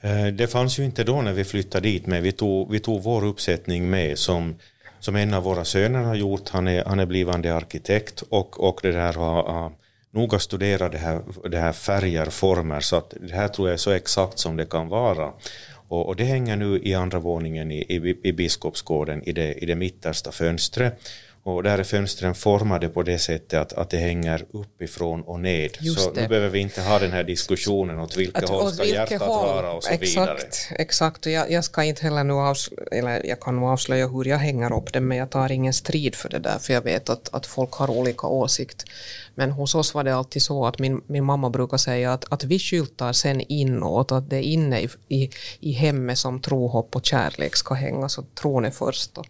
Eh, 0.00 0.26
det 0.26 0.46
fanns 0.46 0.78
ju 0.78 0.84
inte 0.84 1.04
då 1.04 1.22
när 1.22 1.32
vi 1.32 1.44
flyttade 1.44 1.88
dit, 1.88 2.06
men 2.06 2.22
vi 2.22 2.32
tog, 2.32 2.70
vi 2.70 2.80
tog 2.80 3.02
vår 3.02 3.24
uppsättning 3.24 3.90
med 3.90 4.18
som, 4.18 4.54
som 5.00 5.16
en 5.16 5.34
av 5.34 5.42
våra 5.42 5.64
söner 5.64 6.02
har 6.02 6.14
gjort. 6.14 6.48
Han 6.48 6.68
är, 6.68 6.84
han 6.84 7.00
är 7.00 7.06
blivande 7.06 7.54
arkitekt 7.54 8.22
och, 8.28 8.68
och 8.68 8.80
det 8.82 8.92
där 8.92 9.12
har, 9.12 9.42
har 9.42 9.72
noga 10.10 10.38
studerat 10.38 10.92
det 10.92 10.98
här, 10.98 11.22
det 11.50 11.58
här 11.58 11.72
färger, 11.72 12.26
former, 12.26 12.80
så 12.80 12.96
att 12.96 13.14
det 13.20 13.34
här 13.34 13.48
tror 13.48 13.68
jag 13.68 13.72
är 13.74 13.78
så 13.78 13.90
exakt 13.90 14.38
som 14.38 14.56
det 14.56 14.66
kan 14.66 14.88
vara. 14.88 15.32
Och, 15.88 16.06
och 16.08 16.16
det 16.16 16.24
hänger 16.24 16.56
nu 16.56 16.80
i 16.82 16.94
andra 16.94 17.18
våningen 17.18 17.70
i, 17.70 17.78
i, 17.78 18.16
i 18.22 18.32
Biskopsgården 18.32 19.22
i 19.22 19.32
det, 19.32 19.54
i 19.54 19.66
det 19.66 19.74
mittersta 19.74 20.32
fönstret. 20.32 21.08
Och 21.46 21.62
där 21.62 21.78
är 21.78 21.84
fönstren 21.84 22.34
formade 22.34 22.88
på 22.88 23.02
det 23.02 23.18
sättet 23.18 23.60
att, 23.60 23.72
att 23.72 23.90
det 23.90 23.96
hänger 23.96 24.44
uppifrån 24.52 25.22
och 25.22 25.40
ned. 25.40 25.70
Just 25.80 26.00
så 26.00 26.10
det. 26.10 26.20
nu 26.22 26.28
behöver 26.28 26.48
vi 26.48 26.58
inte 26.58 26.82
ha 26.82 26.98
den 26.98 27.12
här 27.12 27.24
diskussionen 27.24 28.00
åt 28.00 28.16
vilka 28.16 28.38
att, 28.38 28.48
håll 28.48 28.72
ska 28.72 28.84
hjärtat 28.84 29.22
håll, 29.22 29.46
vara 29.46 29.72
och 29.72 29.84
så 29.84 29.90
exakt, 29.90 30.10
vidare. 30.10 30.82
Exakt, 30.82 31.26
och 31.26 31.32
jag, 31.32 31.50
jag, 31.50 31.64
ska 31.64 31.82
inte 31.82 32.02
heller 32.02 32.24
nu 32.24 32.32
avslöja, 32.32 32.88
eller 32.92 33.26
jag 33.26 33.40
kan 33.40 33.56
nog 33.56 33.68
avslöja 33.68 34.08
hur 34.08 34.24
jag 34.24 34.38
hänger 34.38 34.72
upp 34.72 34.92
det, 34.92 35.00
men 35.00 35.18
jag 35.18 35.30
tar 35.30 35.52
ingen 35.52 35.72
strid 35.72 36.14
för 36.14 36.28
det 36.28 36.38
där, 36.38 36.58
för 36.58 36.72
jag 36.72 36.82
vet 36.82 37.08
att, 37.08 37.34
att 37.34 37.46
folk 37.46 37.72
har 37.72 37.90
olika 37.90 38.26
åsikt. 38.26 38.84
Men 39.34 39.50
hos 39.50 39.74
oss 39.74 39.94
var 39.94 40.04
det 40.04 40.14
alltid 40.14 40.42
så 40.42 40.66
att 40.66 40.78
min, 40.78 41.00
min 41.06 41.24
mamma 41.24 41.50
brukar 41.50 41.76
säga 41.76 42.12
att, 42.12 42.32
att 42.32 42.44
vi 42.44 42.58
skyltar 42.58 43.12
sen 43.12 43.40
inåt, 43.40 44.12
att 44.12 44.30
det 44.30 44.36
är 44.36 44.42
inne 44.42 44.80
i, 44.80 44.88
i, 45.08 45.30
i 45.60 45.72
hemmet 45.72 46.18
som 46.18 46.40
tro, 46.40 46.68
hopp 46.68 46.96
och 46.96 47.06
kärlek 47.06 47.56
ska 47.56 47.74
hänga, 47.74 48.08
så 48.08 48.22
tron 48.22 48.64
är 48.64 48.70
först. 48.70 49.18
Och, 49.18 49.26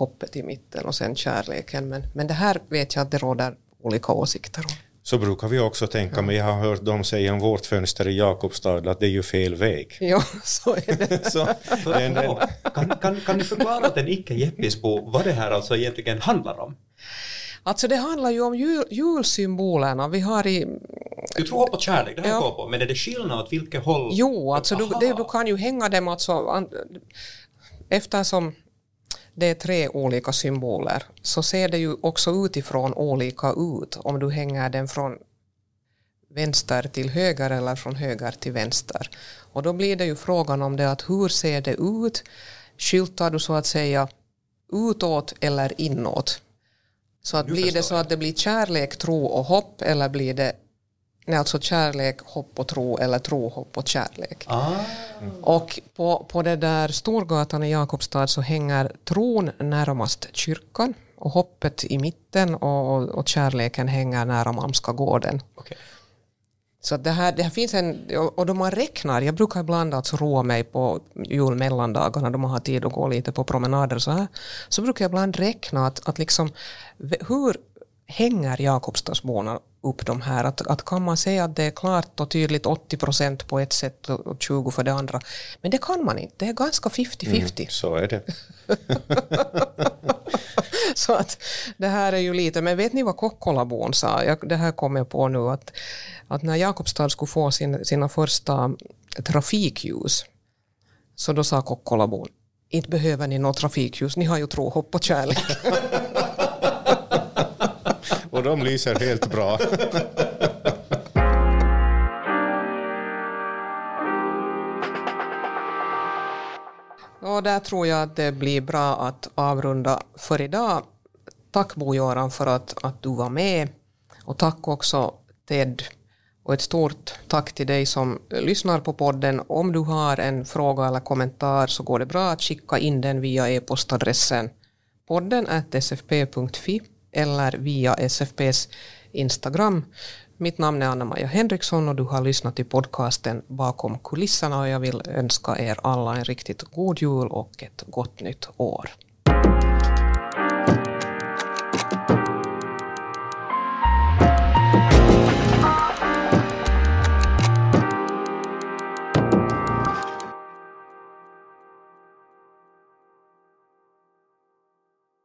hoppet 0.00 0.36
i 0.36 0.42
mitten 0.42 0.86
och 0.86 0.94
sen 0.94 1.16
kärleken. 1.16 1.88
Men, 1.88 2.02
men 2.14 2.26
det 2.26 2.34
här 2.34 2.60
vet 2.68 2.94
jag 2.94 3.02
att 3.02 3.10
det 3.10 3.18
råder 3.18 3.54
olika 3.82 4.12
åsikter 4.12 4.60
om. 4.60 4.74
så 5.02 5.18
brukar 5.18 5.48
vi 5.48 5.58
också 5.58 5.86
tänka, 5.86 6.22
men 6.22 6.36
jag 6.36 6.44
har 6.44 6.60
hört 6.60 6.84
dem 6.84 7.04
säga 7.04 7.32
om 7.32 7.38
vårt 7.38 7.66
fönster 7.66 8.08
i 8.08 8.18
Jakobstad 8.18 8.90
att 8.90 9.00
det 9.00 9.06
är 9.06 9.10
ju 9.10 9.22
fel 9.22 9.54
väg. 9.54 9.96
Ja, 10.00 10.22
så 10.44 10.74
är 10.74 10.96
det. 10.96 11.30
så, 11.32 11.44
den, 11.84 12.14
den... 12.14 12.36
Kan, 12.74 12.88
kan, 13.02 13.20
kan 13.26 13.38
ni 13.38 13.44
förklara 13.44 13.86
åt 13.86 13.96
en 13.96 14.08
icke-Jeppisbo 14.08 15.10
vad 15.10 15.24
det 15.24 15.32
här 15.32 15.50
alltså 15.50 15.76
egentligen 15.76 16.20
handlar 16.20 16.60
om? 16.60 16.76
Alltså 17.62 17.88
det 17.88 17.96
handlar 17.96 18.30
ju 18.30 18.40
om 18.40 18.54
jul, 18.54 18.84
julsymbolerna. 18.90 20.08
Vi 20.08 20.20
har 20.20 20.46
i... 20.46 20.66
Du 21.36 21.42
tror 21.42 21.66
på 21.66 21.78
kärlek, 21.78 22.16
det 22.16 22.28
har 22.28 22.44
jag 22.44 22.56
på, 22.56 22.68
men 22.68 22.82
är 22.82 22.86
det 22.86 22.94
skillnad 22.94 23.40
åt 23.40 23.52
vilket 23.52 23.84
håll? 23.84 24.10
Jo, 24.12 24.54
alltså 24.54 24.76
du, 24.76 24.88
det, 25.00 25.12
du 25.16 25.24
kan 25.24 25.46
ju 25.46 25.56
hänga 25.56 25.88
dem 25.88 26.08
alltså 26.08 26.64
eftersom 27.88 28.52
det 29.34 29.46
är 29.46 29.54
tre 29.54 29.88
olika 29.88 30.32
symboler 30.32 31.02
så 31.22 31.42
ser 31.42 31.68
det 31.68 31.78
ju 31.78 31.96
också 32.00 32.30
utifrån 32.30 32.94
olika 32.94 33.50
ut 33.50 33.96
om 33.96 34.18
du 34.18 34.30
hänger 34.30 34.70
den 34.70 34.88
från 34.88 35.18
vänster 36.34 36.82
till 36.82 37.10
höger 37.10 37.50
eller 37.50 37.76
från 37.76 37.96
höger 37.96 38.30
till 38.30 38.52
vänster. 38.52 39.10
Och 39.52 39.62
då 39.62 39.72
blir 39.72 39.96
det 39.96 40.04
ju 40.04 40.16
frågan 40.16 40.62
om 40.62 40.76
det 40.76 40.90
att 40.90 41.10
hur 41.10 41.28
ser 41.28 41.60
det 41.60 41.74
ut? 41.74 42.24
Skyltar 42.78 43.30
du 43.30 43.38
så 43.38 43.54
att 43.54 43.66
säga 43.66 44.08
utåt 44.72 45.34
eller 45.40 45.80
inåt? 45.80 46.42
Så 47.22 47.36
att 47.36 47.46
blir 47.46 47.72
det 47.72 47.82
så 47.82 47.94
att 47.94 48.08
det 48.08 48.16
blir 48.16 48.32
kärlek, 48.32 48.96
tro 48.96 49.24
och 49.24 49.44
hopp 49.44 49.82
eller 49.82 50.08
blir 50.08 50.34
det 50.34 50.52
Nej, 51.30 51.38
alltså 51.38 51.60
kärlek, 51.60 52.20
hopp 52.24 52.58
och 52.58 52.68
tro 52.68 52.98
eller 52.98 53.18
tro, 53.18 53.48
hopp 53.48 53.78
och 53.78 53.88
kärlek. 53.88 54.44
Ah. 54.46 54.72
Och 55.42 55.80
på, 55.96 56.26
på 56.28 56.42
det 56.42 56.56
där 56.56 56.88
Storgatan 56.88 57.64
i 57.64 57.70
Jakobstad 57.70 58.26
så 58.26 58.40
hänger 58.40 58.92
tron 59.04 59.50
närmast 59.58 60.28
kyrkan 60.32 60.94
och 61.16 61.30
hoppet 61.30 61.84
i 61.84 61.98
mitten 61.98 62.54
och, 62.54 63.08
och 63.08 63.28
kärleken 63.28 63.88
hänger 63.88 64.24
nära 64.24 64.52
Malmska 64.52 64.92
gården. 64.92 65.42
Okay. 65.56 65.76
Så 66.82 66.96
det 66.96 67.10
här, 67.10 67.32
det 67.32 67.42
här 67.42 67.50
finns 67.50 67.74
en, 67.74 68.16
och 68.34 68.46
då 68.46 68.54
man 68.54 68.70
räknar, 68.70 69.22
jag 69.22 69.34
brukar 69.34 69.60
ibland 69.60 69.94
alltså 69.94 70.16
roa 70.16 70.42
mig 70.42 70.64
på 70.64 71.00
julmellandagarna 71.24 72.30
då 72.30 72.38
man 72.38 72.50
har 72.50 72.58
tid 72.58 72.84
att 72.84 72.92
gå 72.92 73.08
lite 73.08 73.32
på 73.32 73.44
promenader 73.44 73.98
så 73.98 74.10
här, 74.10 74.26
så 74.68 74.82
brukar 74.82 75.04
jag 75.04 75.08
ibland 75.08 75.36
räkna 75.36 75.86
att, 75.86 76.08
att 76.08 76.18
liksom, 76.18 76.50
hur 77.28 77.56
hänger 78.10 78.60
Jakobstadsborna 78.62 79.60
upp 79.82 80.06
de 80.06 80.20
här? 80.20 80.44
Att, 80.44 80.66
att 80.66 80.84
kan 80.84 81.02
man 81.02 81.16
säga 81.16 81.44
att 81.44 81.56
det 81.56 81.64
är 81.64 81.70
klart 81.70 82.20
och 82.20 82.30
tydligt 82.30 82.66
80 82.66 82.96
procent 82.96 83.46
på 83.46 83.58
ett 83.58 83.72
sätt 83.72 84.08
och 84.08 84.42
20 84.42 84.70
för 84.70 84.84
det 84.84 84.92
andra? 84.92 85.20
Men 85.60 85.70
det 85.70 85.78
kan 85.78 86.04
man 86.04 86.18
inte, 86.18 86.34
det 86.38 86.46
är 86.46 86.52
ganska 86.52 86.88
50-50. 86.88 87.60
Mm, 87.60 87.68
så 87.68 87.94
är 87.94 88.08
det. 88.08 88.22
så 90.94 91.14
att 91.14 91.38
det 91.76 91.88
här 91.88 92.12
är 92.12 92.18
ju 92.18 92.34
lite, 92.34 92.62
men 92.62 92.76
vet 92.76 92.92
ni 92.92 93.02
vad 93.02 93.16
Kokkolabon 93.16 93.94
sa? 93.94 94.24
Jag, 94.24 94.48
det 94.48 94.56
här 94.56 94.72
kommer 94.72 95.00
jag 95.00 95.08
på 95.08 95.28
nu, 95.28 95.38
att, 95.38 95.72
att 96.28 96.42
när 96.42 96.56
Jakobstad 96.56 97.08
skulle 97.08 97.28
få 97.28 97.50
sin, 97.50 97.84
sina 97.84 98.08
första 98.08 98.70
trafikljus, 99.24 100.24
så 101.14 101.32
då 101.32 101.44
sa 101.44 101.62
Kokkolabon, 101.62 102.28
inte 102.68 102.88
behöver 102.88 103.26
ni 103.26 103.38
något 103.38 103.56
trafikljus, 103.56 104.16
ni 104.16 104.24
har 104.24 104.38
ju 104.38 104.46
tro, 104.46 104.68
hopp 104.68 104.94
och 104.94 105.02
kärlek. 105.02 105.38
och 108.40 108.46
de 108.46 108.62
lyser 108.62 108.94
helt 108.94 109.30
bra. 109.30 109.58
Ja, 117.22 117.40
där 117.40 117.60
tror 117.60 117.86
jag 117.86 118.02
att 118.02 118.16
det 118.16 118.32
blir 118.32 118.60
bra 118.60 118.96
att 118.96 119.30
avrunda 119.34 120.02
för 120.16 120.40
idag. 120.40 120.82
Tack 121.50 121.74
Bo-Göran 121.74 122.30
för 122.30 122.46
att, 122.46 122.84
att 122.84 123.02
du 123.02 123.14
var 123.14 123.30
med 123.30 123.68
och 124.24 124.38
tack 124.38 124.68
också 124.68 125.14
Ted 125.48 125.82
och 126.42 126.54
ett 126.54 126.60
stort 126.60 127.14
tack 127.28 127.52
till 127.52 127.66
dig 127.66 127.86
som 127.86 128.18
lyssnar 128.30 128.80
på 128.80 128.92
podden. 128.92 129.42
Om 129.46 129.72
du 129.72 129.78
har 129.78 130.20
en 130.20 130.44
fråga 130.44 130.86
eller 130.86 131.00
kommentar 131.00 131.66
så 131.66 131.82
går 131.82 131.98
det 131.98 132.06
bra 132.06 132.30
att 132.30 132.42
skicka 132.42 132.78
in 132.78 133.00
den 133.00 133.20
via 133.20 133.50
e-postadressen 133.50 134.50
podden 135.08 135.46
sfp.fi 135.80 136.80
eller 137.12 137.52
via 137.52 137.94
SFPs 137.94 138.68
Instagram. 139.12 139.84
Mitt 140.36 140.58
namn 140.58 140.82
är 140.82 140.86
Anna-Maja 140.86 141.26
Henriksson 141.26 141.88
och 141.88 141.94
du 141.96 142.02
har 142.02 142.22
lyssnat 142.22 142.56
till 142.56 142.64
podcasten 142.64 143.42
Bakom 143.46 143.98
kulisserna 143.98 144.60
och 144.60 144.68
jag 144.68 144.80
vill 144.80 145.02
önska 145.08 145.58
er 145.58 145.78
alla 145.82 146.16
en 146.16 146.24
riktigt 146.24 146.62
god 146.62 147.02
jul 147.02 147.28
och 147.28 147.62
ett 147.62 147.84
gott 147.86 148.20
nytt 148.20 148.48
år. 148.56 148.90